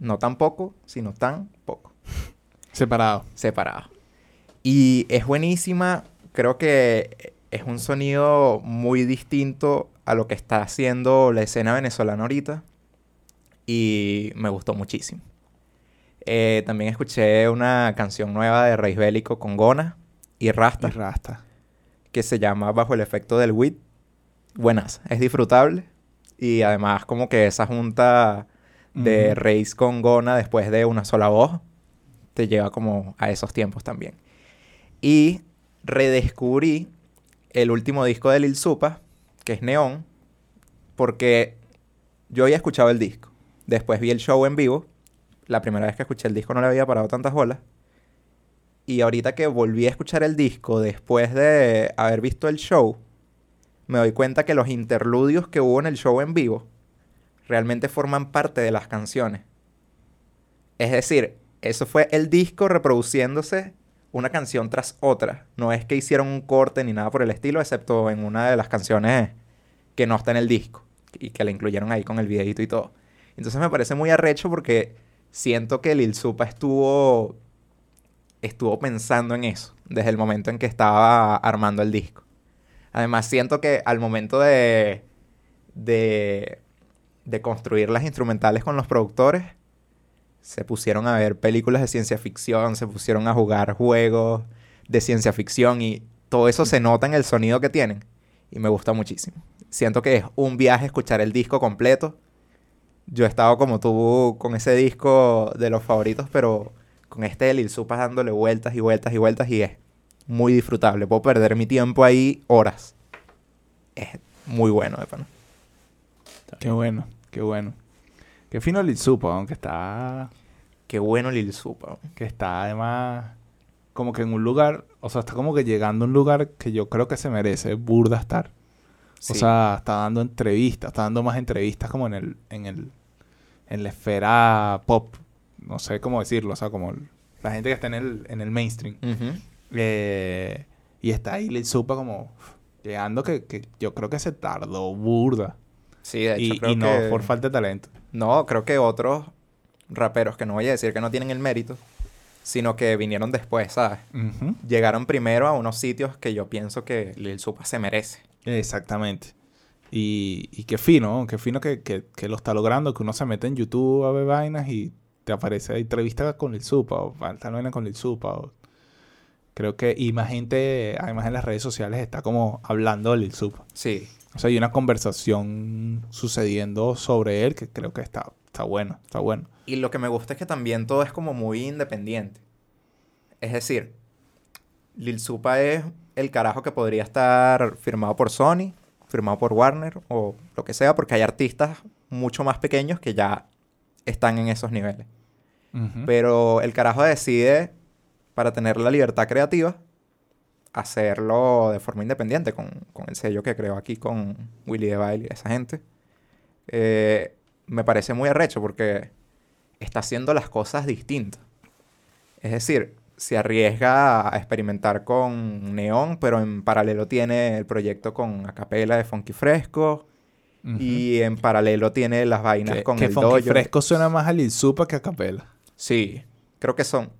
No 0.00 0.18
tampoco, 0.18 0.74
sino 0.84 1.12
tan 1.12 1.48
poco 1.64 1.92
Separado. 2.72 3.24
separado. 3.36 3.88
Y 4.64 5.06
es 5.08 5.24
buenísima, 5.26 6.02
creo 6.32 6.58
que 6.58 7.34
es 7.52 7.62
un 7.62 7.78
sonido 7.78 8.60
muy 8.64 9.04
distinto 9.04 9.88
a 10.06 10.14
lo 10.14 10.26
que 10.26 10.34
está 10.34 10.62
haciendo 10.62 11.32
la 11.32 11.42
escena 11.42 11.74
venezolana 11.74 12.22
ahorita. 12.22 12.62
Y 13.66 14.32
me 14.36 14.48
gustó 14.48 14.74
muchísimo. 14.74 15.20
Eh, 16.24 16.62
también 16.66 16.90
escuché 16.90 17.48
una 17.48 17.94
canción 17.96 18.32
nueva 18.32 18.64
de 18.66 18.76
Reis 18.76 18.96
Bélico 18.96 19.38
con 19.38 19.56
Gona 19.56 19.96
y 20.38 20.50
Rasta, 20.52 20.88
Y 20.88 20.92
rasta. 20.92 21.44
que 22.12 22.22
se 22.22 22.38
llama 22.38 22.72
Bajo 22.72 22.94
el 22.94 23.00
efecto 23.00 23.38
del 23.38 23.52
weed. 23.52 23.74
Buenas, 24.54 25.00
es 25.08 25.20
disfrutable. 25.20 25.84
Y 26.38 26.62
además 26.62 27.04
como 27.04 27.28
que 27.28 27.46
esa 27.46 27.66
junta 27.66 28.46
de 28.94 29.32
Ujú. 29.32 29.40
Reis 29.40 29.74
con 29.74 30.02
Gona 30.02 30.36
después 30.36 30.70
de 30.70 30.84
una 30.84 31.04
sola 31.04 31.28
voz 31.28 31.60
te 32.34 32.48
lleva 32.48 32.70
como 32.70 33.14
a 33.18 33.30
esos 33.30 33.52
tiempos 33.52 33.84
también. 33.84 34.14
Y 35.00 35.42
redescubrí 35.84 36.88
el 37.50 37.70
último 37.70 38.04
disco 38.04 38.30
de 38.30 38.40
Lil 38.40 38.56
Supa, 38.56 39.00
que 39.46 39.52
es 39.52 39.62
Neón, 39.62 40.04
porque 40.96 41.56
yo 42.28 42.42
había 42.42 42.56
escuchado 42.56 42.90
el 42.90 42.98
disco. 42.98 43.30
Después 43.66 44.00
vi 44.00 44.10
el 44.10 44.18
show 44.18 44.44
en 44.44 44.56
vivo. 44.56 44.86
La 45.46 45.62
primera 45.62 45.86
vez 45.86 45.94
que 45.94 46.02
escuché 46.02 46.26
el 46.26 46.34
disco 46.34 46.52
no 46.52 46.60
le 46.60 46.66
había 46.66 46.84
parado 46.84 47.06
tantas 47.06 47.32
bolas. 47.32 47.60
Y 48.86 49.02
ahorita 49.02 49.36
que 49.36 49.46
volví 49.46 49.86
a 49.86 49.90
escuchar 49.90 50.24
el 50.24 50.34
disco 50.34 50.80
después 50.80 51.32
de 51.32 51.94
haber 51.96 52.20
visto 52.20 52.48
el 52.48 52.56
show, 52.56 52.98
me 53.86 53.98
doy 53.98 54.10
cuenta 54.10 54.44
que 54.44 54.54
los 54.54 54.66
interludios 54.66 55.46
que 55.46 55.60
hubo 55.60 55.78
en 55.78 55.86
el 55.86 55.96
show 55.96 56.20
en 56.20 56.34
vivo 56.34 56.66
realmente 57.46 57.88
forman 57.88 58.32
parte 58.32 58.60
de 58.60 58.72
las 58.72 58.88
canciones. 58.88 59.42
Es 60.78 60.90
decir, 60.90 61.38
eso 61.62 61.86
fue 61.86 62.08
el 62.10 62.30
disco 62.30 62.66
reproduciéndose 62.66 63.74
una 64.12 64.30
canción 64.30 64.70
tras 64.70 64.96
otra. 65.00 65.46
No 65.56 65.72
es 65.72 65.84
que 65.84 65.96
hicieron 65.96 66.28
un 66.28 66.40
corte 66.40 66.84
ni 66.84 66.92
nada 66.92 67.10
por 67.10 67.22
el 67.22 67.30
estilo, 67.30 67.60
excepto 67.60 68.10
en 68.10 68.24
una 68.24 68.50
de 68.50 68.56
las 68.56 68.68
canciones 68.68 69.30
que 69.94 70.06
no 70.06 70.16
está 70.16 70.30
en 70.30 70.36
el 70.38 70.48
disco 70.48 70.84
y 71.18 71.30
que 71.30 71.44
la 71.44 71.50
incluyeron 71.50 71.92
ahí 71.92 72.04
con 72.04 72.18
el 72.18 72.28
videito 72.28 72.62
y 72.62 72.66
todo. 72.66 72.92
Entonces 73.36 73.60
me 73.60 73.70
parece 73.70 73.94
muy 73.94 74.10
arrecho 74.10 74.48
porque 74.48 74.96
siento 75.30 75.80
que 75.80 75.94
Lil 75.94 76.14
Supa 76.14 76.44
estuvo 76.44 77.36
estuvo 78.42 78.78
pensando 78.78 79.34
en 79.34 79.44
eso 79.44 79.74
desde 79.86 80.10
el 80.10 80.16
momento 80.18 80.50
en 80.50 80.58
que 80.58 80.66
estaba 80.66 81.36
armando 81.36 81.82
el 81.82 81.90
disco. 81.90 82.24
Además 82.92 83.26
siento 83.26 83.60
que 83.60 83.82
al 83.84 83.98
momento 83.98 84.40
de 84.40 85.04
de 85.74 86.60
de 87.24 87.42
construir 87.42 87.90
las 87.90 88.04
instrumentales 88.04 88.64
con 88.64 88.76
los 88.76 88.86
productores 88.86 89.44
se 90.46 90.64
pusieron 90.64 91.08
a 91.08 91.18
ver 91.18 91.36
películas 91.36 91.82
de 91.82 91.88
ciencia 91.88 92.18
ficción, 92.18 92.76
se 92.76 92.86
pusieron 92.86 93.26
a 93.26 93.34
jugar 93.34 93.72
juegos 93.72 94.44
de 94.86 95.00
ciencia 95.00 95.32
ficción 95.32 95.82
y 95.82 96.04
todo 96.28 96.48
eso 96.48 96.64
se 96.64 96.78
nota 96.78 97.08
en 97.08 97.14
el 97.14 97.24
sonido 97.24 97.60
que 97.60 97.68
tienen 97.68 98.04
y 98.52 98.60
me 98.60 98.68
gusta 98.68 98.92
muchísimo. 98.92 99.42
Siento 99.70 100.02
que 100.02 100.18
es 100.18 100.24
un 100.36 100.56
viaje 100.56 100.86
escuchar 100.86 101.20
el 101.20 101.32
disco 101.32 101.58
completo. 101.58 102.16
Yo 103.06 103.24
he 103.24 103.28
estado 103.28 103.58
como 103.58 103.80
tú 103.80 104.36
con 104.38 104.54
ese 104.54 104.76
disco 104.76 105.52
de 105.58 105.68
los 105.68 105.82
favoritos, 105.82 106.28
pero 106.30 106.72
con 107.08 107.24
este 107.24 107.52
Lil 107.52 107.68
Supas 107.68 107.98
dándole 107.98 108.30
vueltas 108.30 108.72
y 108.76 108.78
vueltas 108.78 109.12
y 109.12 109.18
vueltas 109.18 109.48
y 109.48 109.62
es 109.62 109.72
muy 110.28 110.52
disfrutable. 110.52 111.08
Puedo 111.08 111.22
perder 111.22 111.56
mi 111.56 111.66
tiempo 111.66 112.04
ahí 112.04 112.44
horas. 112.46 112.94
Es 113.96 114.10
muy 114.46 114.70
bueno, 114.70 114.96
de 114.98 115.06
pana. 115.06 115.26
Qué 116.60 116.70
bueno, 116.70 117.04
qué 117.32 117.40
bueno. 117.40 117.72
Qué 118.56 118.62
fino 118.62 118.82
Lil 118.82 118.96
Supa, 118.96 119.34
aunque 119.34 119.52
está... 119.52 120.30
Qué 120.86 120.98
bueno 120.98 121.30
Lil 121.30 121.52
Supa. 121.52 121.98
Que 122.14 122.24
está 122.24 122.62
además 122.62 123.32
como 123.92 124.14
que 124.14 124.22
en 124.22 124.32
un 124.32 124.44
lugar... 124.44 124.86
O 125.00 125.10
sea, 125.10 125.18
está 125.18 125.34
como 125.34 125.52
que 125.52 125.62
llegando 125.62 126.06
a 126.06 126.08
un 126.08 126.14
lugar 126.14 126.48
que 126.52 126.72
yo 126.72 126.88
creo 126.88 127.06
que 127.06 127.18
se 127.18 127.28
merece 127.28 127.74
burda 127.74 128.16
estar. 128.16 128.50
Sí. 129.20 129.34
O 129.34 129.36
sea, 129.36 129.74
está 129.76 129.96
dando 129.96 130.22
entrevistas, 130.22 130.88
está 130.88 131.02
dando 131.02 131.22
más 131.22 131.36
entrevistas 131.36 131.90
como 131.90 132.06
en 132.06 132.14
el, 132.14 132.36
en 132.48 132.64
el, 132.64 132.90
en 133.68 133.82
la 133.82 133.90
esfera 133.90 134.80
pop, 134.86 135.14
no 135.58 135.78
sé 135.78 136.00
cómo 136.00 136.20
decirlo, 136.20 136.54
o 136.54 136.56
sea, 136.56 136.70
como 136.70 136.92
el- 136.92 137.10
la 137.42 137.50
gente 137.50 137.68
que 137.68 137.74
está 137.74 137.88
en 137.88 137.94
el, 137.94 138.26
en 138.30 138.40
el 138.40 138.50
mainstream. 138.50 138.96
Eh, 139.70 140.64
y 141.02 141.10
está 141.10 141.34
ahí 141.34 141.50
Lil 141.50 141.66
Supa 141.66 141.94
como 141.94 142.32
llegando 142.82 143.22
que, 143.22 143.44
que 143.44 143.68
yo 143.78 143.92
creo 143.92 144.08
que 144.08 144.18
se 144.18 144.32
tardó 144.32 144.94
burda. 144.94 145.56
Sí, 146.00 146.20
de 146.20 146.36
hecho 146.36 146.54
Y, 146.54 146.58
creo 146.58 146.70
y 146.72 146.76
no 146.76 146.86
que... 146.86 147.08
por 147.10 147.22
falta 147.22 147.48
de 147.48 147.52
talento. 147.52 147.88
No, 148.12 148.46
creo 148.46 148.64
que 148.64 148.78
otros 148.78 149.26
raperos, 149.88 150.36
que 150.36 150.46
no 150.46 150.54
voy 150.54 150.66
a 150.68 150.72
decir 150.72 150.92
que 150.92 151.00
no 151.00 151.10
tienen 151.10 151.30
el 151.30 151.38
mérito, 151.38 151.76
sino 152.42 152.76
que 152.76 152.96
vinieron 152.96 153.32
después, 153.32 153.72
¿sabes? 153.72 153.98
Llegaron 154.66 155.06
primero 155.06 155.46
a 155.46 155.52
unos 155.52 155.78
sitios 155.78 156.16
que 156.16 156.32
yo 156.34 156.48
pienso 156.48 156.84
que 156.84 157.12
Lil 157.16 157.38
Supa 157.38 157.64
se 157.64 157.78
merece. 157.78 158.20
Exactamente. 158.44 159.28
Y, 159.90 160.48
y 160.52 160.64
qué 160.64 160.78
fino, 160.78 161.20
¿no? 161.20 161.26
qué 161.26 161.38
fino 161.38 161.60
que, 161.60 161.82
que, 161.82 162.04
que 162.16 162.28
lo 162.28 162.36
está 162.36 162.54
logrando, 162.54 162.92
que 162.94 163.02
uno 163.02 163.12
se 163.12 163.24
mete 163.26 163.46
en 163.46 163.56
YouTube 163.56 164.04
a 164.04 164.12
ver 164.12 164.24
vainas 164.24 164.68
y 164.68 164.92
te 165.24 165.32
aparece 165.32 165.76
entrevista 165.78 166.36
con 166.36 166.54
el 166.54 166.62
Supa 166.62 166.96
o 166.96 167.12
falta 167.14 167.50
vaina 167.50 167.70
con 167.70 167.86
el 167.86 167.94
Supa. 167.94 168.32
o- 168.32 168.52
Creo 169.54 169.76
que, 169.76 169.94
y 169.96 170.12
más 170.12 170.28
gente, 170.28 170.96
además 171.00 171.26
en 171.26 171.32
las 171.32 171.44
redes 171.44 171.62
sociales, 171.62 172.00
está 172.00 172.20
como 172.20 172.60
hablando 172.62 173.12
del 173.12 173.32
Supa. 173.32 173.64
Sí, 173.72 174.06
O 174.36 174.38
sea, 174.38 174.48
hay 174.48 174.58
una 174.58 174.70
conversación 174.70 176.04
sucediendo 176.10 176.94
sobre 176.94 177.44
él 177.44 177.54
que 177.54 177.68
creo 177.68 177.92
que 177.94 178.02
está, 178.02 178.32
está 178.44 178.64
bueno, 178.64 178.98
está 179.04 179.18
bueno. 179.18 179.48
Y 179.64 179.76
lo 179.76 179.90
que 179.90 179.98
me 179.98 180.08
gusta 180.08 180.34
es 180.34 180.38
que 180.38 180.44
también 180.44 180.86
todo 180.86 181.02
es 181.02 181.10
como 181.10 181.32
muy 181.32 181.66
independiente. 181.66 182.40
Es 183.40 183.52
decir, 183.52 183.94
Lil 184.94 185.20
Supa 185.20 185.60
es 185.62 185.84
el 186.16 186.30
carajo 186.30 186.62
que 186.62 186.70
podría 186.70 187.02
estar 187.02 187.76
firmado 187.78 188.14
por 188.14 188.30
Sony, 188.30 188.74
firmado 189.08 189.38
por 189.38 189.54
Warner 189.54 190.00
o 190.08 190.34
lo 190.54 190.64
que 190.64 190.74
sea, 190.74 190.94
porque 190.94 191.14
hay 191.14 191.22
artistas 191.22 191.78
mucho 192.10 192.44
más 192.44 192.58
pequeños 192.58 193.00
que 193.00 193.14
ya 193.14 193.46
están 194.04 194.38
en 194.38 194.48
esos 194.48 194.70
niveles. 194.70 195.06
Ujú. 195.72 196.04
Pero 196.04 196.60
el 196.60 196.74
carajo 196.74 197.02
decide, 197.02 197.72
para 198.34 198.52
tener 198.52 198.76
la 198.76 198.90
libertad 198.90 199.26
creativa, 199.26 199.76
hacerlo 200.76 201.70
de 201.72 201.80
forma 201.80 202.02
independiente, 202.02 202.52
con, 202.52 202.70
con 202.92 203.06
el 203.08 203.16
sello 203.16 203.42
que 203.42 203.56
creó 203.56 203.76
aquí 203.76 203.96
con 203.96 204.36
Willy 204.66 204.88
DeVille 204.88 205.24
y 205.24 205.32
esa 205.32 205.48
gente. 205.48 205.80
Eh, 206.68 207.34
me 207.66 207.82
parece 207.82 208.12
muy 208.14 208.28
arrecho 208.28 208.60
porque 208.60 209.10
está 209.80 210.00
haciendo 210.00 210.34
las 210.34 210.50
cosas 210.50 210.86
distintas. 210.86 211.40
Es 212.42 212.52
decir, 212.52 212.94
se 213.16 213.38
arriesga 213.38 214.32
a 214.32 214.36
experimentar 214.36 215.04
con 215.04 215.74
Neon, 215.74 216.18
pero 216.18 216.40
en 216.40 216.62
paralelo 216.62 217.08
tiene 217.08 217.56
el 217.56 217.64
proyecto 217.64 218.12
con 218.12 218.46
Acapela 218.46 218.98
de 218.98 219.04
Funky 219.04 219.32
Fresco. 219.32 220.06
Y 220.80 221.20
en 221.20 221.36
paralelo 221.36 221.92
tiene 221.92 222.26
las 222.26 222.42
vainas 222.42 222.82
con 222.82 222.98
que 222.98 223.04
el 223.04 223.12
Funky 223.12 223.38
dojo. 223.38 223.50
Fresco 223.50 223.80
suena 223.80 224.08
más 224.08 224.26
a 224.26 224.32
Lil 224.32 224.50
Supa 224.50 224.88
que 224.88 224.96
a 224.96 225.00
Capela. 225.00 225.46
Sí, 225.76 226.24
creo 226.58 226.74
que 226.74 226.82
son. 226.82 227.12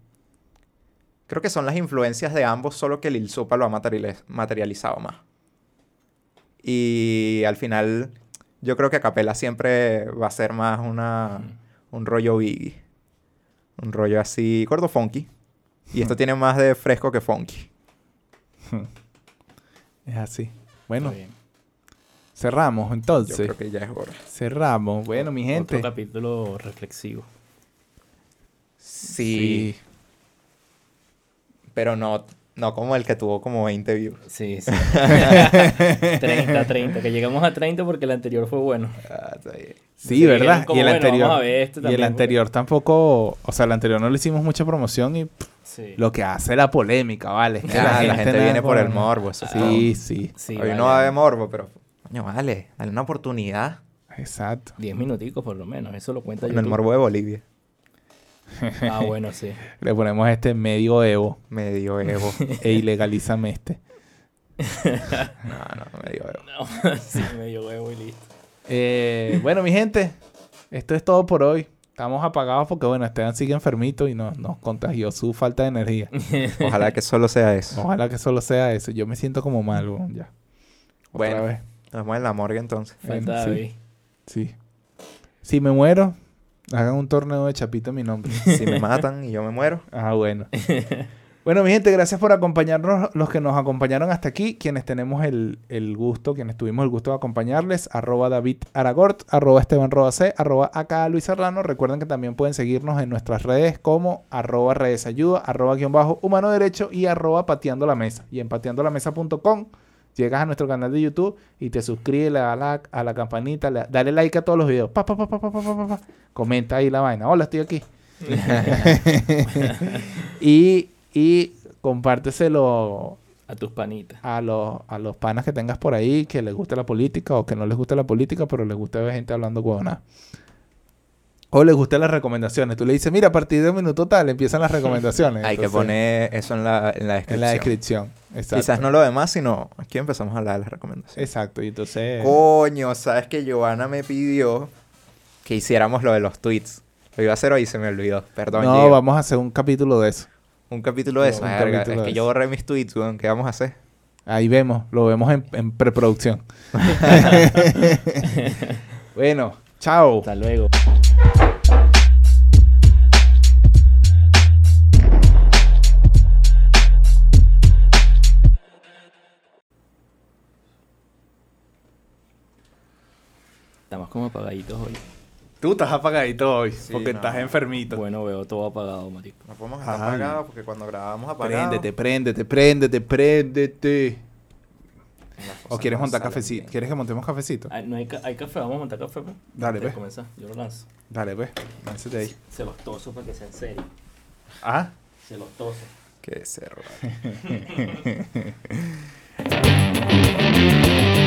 Creo 1.27 1.43
que 1.43 1.51
son 1.51 1.67
las 1.67 1.77
influencias 1.77 2.33
de 2.35 2.45
ambos, 2.45 2.77
solo 2.77 3.01
que 3.01 3.11
Lil 3.11 3.29
Supa 3.29 3.57
lo 3.57 3.65
ha 3.65 3.69
materializ- 3.69 4.23
materializado 4.29 4.97
más. 5.01 5.17
Y 6.63 7.43
al 7.47 7.57
final, 7.57 8.13
yo 8.61 8.77
creo 8.77 8.91
que 8.91 9.01
Capela 9.01 9.35
siempre 9.35 10.05
va 10.11 10.27
a 10.29 10.31
ser 10.31 10.53
más 10.53 10.79
una, 10.81 11.41
un 11.91 12.07
rollo 12.07 12.37
Biggie. 12.39 12.81
Un 13.83 13.93
rollo 13.93 14.21
así, 14.21 14.65
gordo 14.69 14.89
funky. 14.89 15.29
Y 15.93 16.03
esto 16.03 16.17
tiene 16.17 16.35
más 16.35 16.57
de 16.57 16.75
fresco 16.75 17.11
que 17.13 17.21
funky. 17.21 17.71
Es 20.07 20.17
así. 20.17 20.51
Bueno, 20.87 21.13
cerramos 22.33 22.89
Yo 22.91 22.95
entonces. 22.95 23.37
creo 23.37 23.57
que 23.57 23.71
ya 23.73 23.81
es 23.81 23.91
hora. 23.91 24.13
Cerramos. 24.29 25.05
Bueno, 25.05 25.33
mi 25.33 25.43
gente. 25.43 25.77
Otro 25.77 25.91
capítulo 25.91 26.59
reflexivo. 26.59 27.25
Sí, 28.79 29.75
pero 31.77 31.95
no, 31.95 32.25
no 32.55 32.73
como 32.75 32.97
el 32.97 33.05
que 33.05 33.15
tuvo 33.17 33.43
como 33.43 33.65
20 33.65 33.95
views. 33.95 34.17
Sí, 34.29 34.61
sí. 34.63 34.73
30, 36.21 36.65
30. 36.67 37.01
Que 37.03 37.13
llegamos 37.13 37.43
a 37.45 37.53
30 37.53 37.85
porque 37.85 38.05
el 38.07 38.13
anterior 38.13 38.49
fue 38.49 38.59
bueno. 38.59 38.89
Ah, 39.11 39.33
está 39.37 39.53
bien. 39.53 39.75
Sí, 39.95 40.17
Sí, 40.17 40.27
¿verdad? 40.27 40.65
como, 40.65 40.77
y 40.77 40.81
el 40.81 40.87
bueno, 40.87 40.97
anterior. 40.97 41.29
vamos 41.29 41.37
a 41.37 41.41
ver 41.45 41.63
este 41.63 41.81
y 41.91 41.95
el 41.95 42.03
anterior 42.03 42.51
tampoco. 42.51 43.37
O 43.43 43.53
sea, 43.53 43.67
el 43.67 43.73
anterior 43.73 44.01
no 44.01 44.09
le 44.11 44.17
hicimos 44.17 44.43
mucha 44.43 44.65
promoción 44.65 45.17
y 45.17 45.25
pff, 45.27 45.49
Sí. 45.63 45.95
lo 45.97 46.13
que 46.13 46.23
hace 46.23 46.55
la 46.57 46.71
polémica, 46.71 47.31
¿vale? 47.33 47.59
Es 47.59 47.65
que 47.65 47.79
Ah, 47.79 48.03
la 48.03 48.15
gente 48.15 48.39
viene 48.41 48.63
por 48.63 48.79
el 48.79 48.89
morbo. 48.89 49.31
Eso. 49.31 49.47
Sí, 49.53 49.95
sí. 49.95 50.33
Sí, 50.37 50.53
Hoy 50.55 50.59
vale. 50.61 50.75
no 50.77 50.85
va 50.85 50.97
a 50.97 51.01
haber 51.01 51.13
morbo, 51.13 51.51
pero... 51.51 51.69
Coño, 52.09 52.23
vale. 52.25 52.69
Dale 52.79 52.91
una 52.91 53.01
oportunidad. 53.03 53.81
Exacto. 54.17 54.73
10 54.79 54.97
minuticos 54.97 55.43
por 55.45 55.57
lo 55.57 55.67
menos. 55.67 55.95
Eso 55.95 56.13
lo 56.13 56.23
cuenta 56.23 56.43
Con 56.47 56.51
el 56.53 56.57
YouTube. 56.57 56.71
morbo 56.71 56.93
de 56.93 56.97
Bolivia. 56.99 57.43
Ah, 58.83 59.01
bueno, 59.05 59.33
sí. 59.33 59.53
Le 59.81 59.95
ponemos 59.95 60.29
este 60.29 60.55
medio 60.55 61.03
Evo 61.05 61.39
Medio 61.49 62.01
Evo. 62.01 62.33
e 62.63 62.73
ilegalizame 62.73 63.51
este. 63.51 63.79
no, 64.85 65.59
no, 65.77 65.87
medio 66.05 66.25
Evo. 66.25 66.43
No, 66.85 66.97
sí, 66.97 67.21
medio 67.37 67.67
huevo 67.67 67.93
y 67.93 67.97
listo. 67.97 68.21
Eh, 68.69 69.39
bueno, 69.43 69.63
mi 69.63 69.71
gente, 69.73 70.13
esto 70.71 70.95
es 70.95 71.05
todo 71.05 71.27
por 71.27 71.43
hoy. 71.43 71.67
Estamos 71.91 72.23
apagados 72.25 72.69
porque, 72.69 72.85
bueno, 72.87 73.05
Esteban 73.07 73.35
sigue 73.35 73.55
enfermito 73.55 74.07
y 74.07 74.15
nos, 74.15 74.39
nos 74.39 74.59
contagió 74.59 75.11
su 75.13 75.33
falta 75.33 75.63
de 75.63 75.71
energía. 75.71 76.11
Ojalá 76.65 76.93
que 76.93 77.01
solo 77.01 77.27
sea 77.27 77.55
eso. 77.55 77.81
Ojalá 77.83 78.09
que 78.11 78.19
solo 78.19 78.43
sea 78.43 78.73
eso. 78.75 78.91
Yo 78.91 79.07
me 79.07 79.17
siento 79.17 79.41
como 79.43 79.63
mal, 79.63 79.89
weón, 79.89 80.15
ya. 80.15 80.31
Otra 81.13 81.13
Bueno. 81.13 81.45
vez. 81.45 81.61
Nos 81.93 82.03
vemos 82.03 82.17
en 82.19 82.23
la 82.23 82.33
morgue 82.35 82.59
entonces. 82.59 82.99
Bueno, 83.03 83.27
Falta 83.27 83.45
sí. 83.45 83.51
David. 83.51 83.71
Sí. 84.27 84.55
Si 85.41 85.61
me 85.61 85.71
muero, 85.71 86.15
hagan 86.73 86.95
un 86.95 87.09
torneo 87.09 87.47
de 87.47 87.53
chapito 87.53 87.91
en 87.91 87.97
mi 87.97 88.03
nombre. 88.03 88.33
Si 88.45 88.65
me 88.65 88.81
matan 88.81 89.25
y 89.25 89.31
yo 89.31 89.43
me 89.43 89.51
muero. 89.51 89.83
Ah, 89.93 90.15
bueno. 90.15 90.47
Bueno, 91.47 91.63
mi 91.63 91.71
gente, 91.71 91.93
gracias 91.93 92.19
por 92.21 92.33
acompañarnos, 92.33 93.15
los 93.15 93.31
que 93.31 93.41
nos 93.41 93.57
acompañaron 93.57 94.11
hasta 94.11 94.29
aquí, 94.29 94.59
quienes 94.59 94.85
tenemos 94.85 95.25
el, 95.25 95.61
el 95.69 95.97
gusto, 95.97 96.35
quienes 96.35 96.57
tuvimos 96.57 96.83
el 96.83 96.89
gusto 96.89 97.13
de 97.13 97.19
acompañarles, 97.19 97.89
arroba 97.93 98.29
David 98.29 98.65
Aragort, 98.75 99.23
arroba 99.29 99.61
Esteban 99.61 99.93
Roacé, 99.93 100.35
arroba 100.39 100.73
acá 100.75 101.09
Luis 101.09 101.23
Serrano. 101.23 101.63
Recuerden 101.63 102.01
que 102.01 102.07
también 102.07 102.35
pueden 102.35 102.53
seguirnos 102.53 103.01
en 103.01 103.11
nuestras 103.11 103.45
redes 103.45 103.79
como 103.79 104.27
arroba 104.29 104.75
redes 104.75 105.07
ayuda, 105.07 105.39
arroba 105.39 105.77
guion 105.77 105.93
bajo 105.93 106.19
humano 106.21 106.51
derecho 106.51 106.89
y 106.91 107.07
arroba 107.07 107.47
pateando 107.47 107.87
la 107.87 107.95
mesa. 107.95 108.27
Y 108.33 108.41
en 108.41 108.49
pateandolamesa.com 108.49 109.67
Llegas 110.17 110.43
a 110.43 110.47
nuestro 110.47 110.67
canal 110.67 110.91
de 110.91 111.01
YouTube 111.01 111.37
y 111.61 111.71
te 111.71 111.83
suscribes, 111.83 112.33
le 112.33 112.39
das 112.39 112.59
la, 112.59 112.81
a 112.91 113.05
la 113.05 113.15
campanita, 113.15 113.71
le, 113.71 113.85
dale 113.91 114.13
like 114.13 114.39
a 114.39 114.43
todos 114.43 114.59
los 114.59 114.67
videos. 114.67 114.91
Pa, 114.91 115.05
pa, 115.05 115.17
pa, 115.17 115.29
pa 115.29 116.01
Comenta 116.33 116.77
ahí 116.77 116.89
la 116.89 117.01
vaina. 117.01 117.29
Hola, 117.29 117.45
estoy 117.45 117.61
aquí. 117.61 117.83
y, 120.41 120.89
y 121.13 121.53
compárteselo 121.83 123.19
a 123.49 123.55
tus 123.55 123.71
panitas. 123.71 124.19
A 124.23 124.41
los, 124.41 124.81
a 124.89 124.99
los 124.99 125.17
panas 125.17 125.45
que 125.45 125.53
tengas 125.53 125.79
por 125.79 125.95
ahí, 125.95 126.27
que 126.27 126.43
les 126.43 126.55
gusta 126.55 126.77
la 126.77 126.87
política 126.87 127.37
o 127.37 127.47
que 127.47 127.55
no 127.55 127.67
les 127.67 127.77
gusta 127.77 127.95
la 127.95 128.05
política, 128.05 128.47
pero 128.47 128.65
les 128.65 128.77
gusta 128.77 129.01
ver 129.01 129.13
gente 129.13 129.33
hablando 129.33 129.61
huevonada. 129.61 130.01
O 131.51 131.65
les 131.65 131.75
gustan 131.75 132.01
las 132.01 132.11
recomendaciones. 132.11 132.77
Tú 132.77 132.85
le 132.85 132.93
dices, 132.93 133.11
mira, 133.13 133.29
a 133.29 133.33
partir 133.33 133.63
de 133.63 133.71
un 133.71 133.77
minuto 133.77 134.07
tal 134.07 134.29
empiezan 134.29 134.61
las 134.61 134.71
recomendaciones. 134.73 135.45
Hay 135.45 135.57
que 135.57 135.69
poner 135.69 136.35
eso 136.35 136.55
en 136.55 136.65
la, 136.65 136.93
en 136.95 137.07
la 137.09 137.15
descripción. 137.15 137.35
en 137.37 137.41
la 137.41 137.51
descripción. 137.53 138.11
Exacto. 138.35 138.57
Quizás 138.57 138.81
no 138.81 138.91
lo 138.91 139.01
demás, 139.01 139.31
sino 139.31 139.71
aquí 139.79 139.99
empezamos 139.99 140.35
a 140.35 140.39
hablar 140.39 140.55
de 140.57 140.61
las 140.63 140.69
recomendaciones. 140.71 141.29
Exacto. 141.29 141.63
Y 141.63 141.69
entonces... 141.69 142.23
Coño, 142.25 142.95
¿sabes 142.95 143.27
que 143.29 143.45
Giovanna 143.45 143.89
me 143.89 144.03
pidió 144.05 144.69
que 145.45 145.55
hiciéramos 145.55 146.03
lo 146.03 146.13
de 146.13 146.21
los 146.21 146.39
tweets? 146.41 146.83
Lo 147.17 147.23
iba 147.23 147.33
a 147.33 147.35
hacer 147.35 147.53
hoy 147.53 147.63
y 147.63 147.67
se 147.67 147.79
me 147.79 147.89
olvidó. 147.89 148.25
Perdón, 148.35 148.65
no, 148.65 148.81
Gio. 148.83 148.91
vamos 148.91 149.17
a 149.17 149.21
hacer 149.21 149.39
un 149.39 149.51
capítulo 149.51 150.01
de 150.01 150.11
eso. 150.11 150.27
Un 150.69 150.83
capítulo 150.83 151.23
de 151.23 151.31
No, 151.31 151.37
eso. 151.37 151.45
un 151.45 151.49
verga. 151.51 151.79
capítulo 151.79 151.95
Es 151.95 151.99
de 152.01 152.05
que 152.05 152.11
eso. 152.11 152.17
yo 152.17 152.25
borré 152.25 152.47
mis 152.49 152.67
tweets, 152.67 152.95
weón. 152.97 153.17
¿Qué 153.19 153.29
vamos 153.29 153.47
a 153.47 153.51
hacer? 153.51 153.75
Ahí 154.27 154.49
vemos, 154.49 154.83
lo 154.91 155.07
vemos 155.07 155.33
en, 155.33 155.47
en 155.53 155.71
preproducción. 155.71 156.43
bueno, 159.15 159.55
chao. 159.79 160.19
Hasta 160.19 160.35
luego. 160.35 160.67
Estamos 173.87 174.09
como 174.09 174.27
apagaditos 174.27 174.81
hoy. 174.81 174.93
Tú 175.61 175.71
estás 175.73 175.93
apagadito 175.93 176.59
hoy 176.59 176.75
porque 176.91 177.13
no. 177.13 177.19
estás 177.21 177.37
enfermito. 177.37 177.97
Bueno, 177.97 178.25
veo 178.25 178.45
todo 178.45 178.67
apagado, 178.67 179.09
marico. 179.11 179.39
No 179.47 179.55
podemos 179.55 179.79
estar 179.79 179.95
apagados 179.95 180.47
porque 180.47 180.65
cuando 180.65 180.87
grabamos 180.89 181.31
apagados... 181.31 181.69
Préndete, 181.69 181.93
préndete, 181.93 182.45
préndete, 182.45 183.01
préndete. 183.01 184.19
¿O 185.69 185.79
quieres 185.79 186.01
no 186.01 186.03
montar 186.03 186.21
cafecito? 186.21 186.63
bien. 186.63 186.71
¿Quieres 186.73 186.89
que 186.89 186.95
montemos 186.97 187.25
cafecito? 187.25 187.69
Ah, 187.71 187.81
¿no 187.81 187.95
hay, 187.95 188.07
ca- 188.07 188.23
hay 188.25 188.35
café? 188.35 188.59
Vamos 188.59 188.75
a 188.75 188.79
montar 188.81 188.99
café, 188.99 189.23
pues. 189.23 189.37
Dale, 189.55 189.81
pues. 189.81 189.95
comenzar, 189.95 190.25
yo 190.37 190.49
lo 190.49 190.55
lanzo. 190.55 190.85
Dale, 191.09 191.37
pues. 191.37 191.51
Lánzate 191.85 192.17
ahí. 192.19 192.35
Celostoso 192.51 193.13
para 193.13 193.27
que 193.27 193.35
sea 193.35 193.47
en 193.47 193.53
serio. 193.53 193.85
Ah. 194.63 194.91
Celostoso. 195.29 195.79
Qué 196.23 196.45
cerro. 196.45 196.83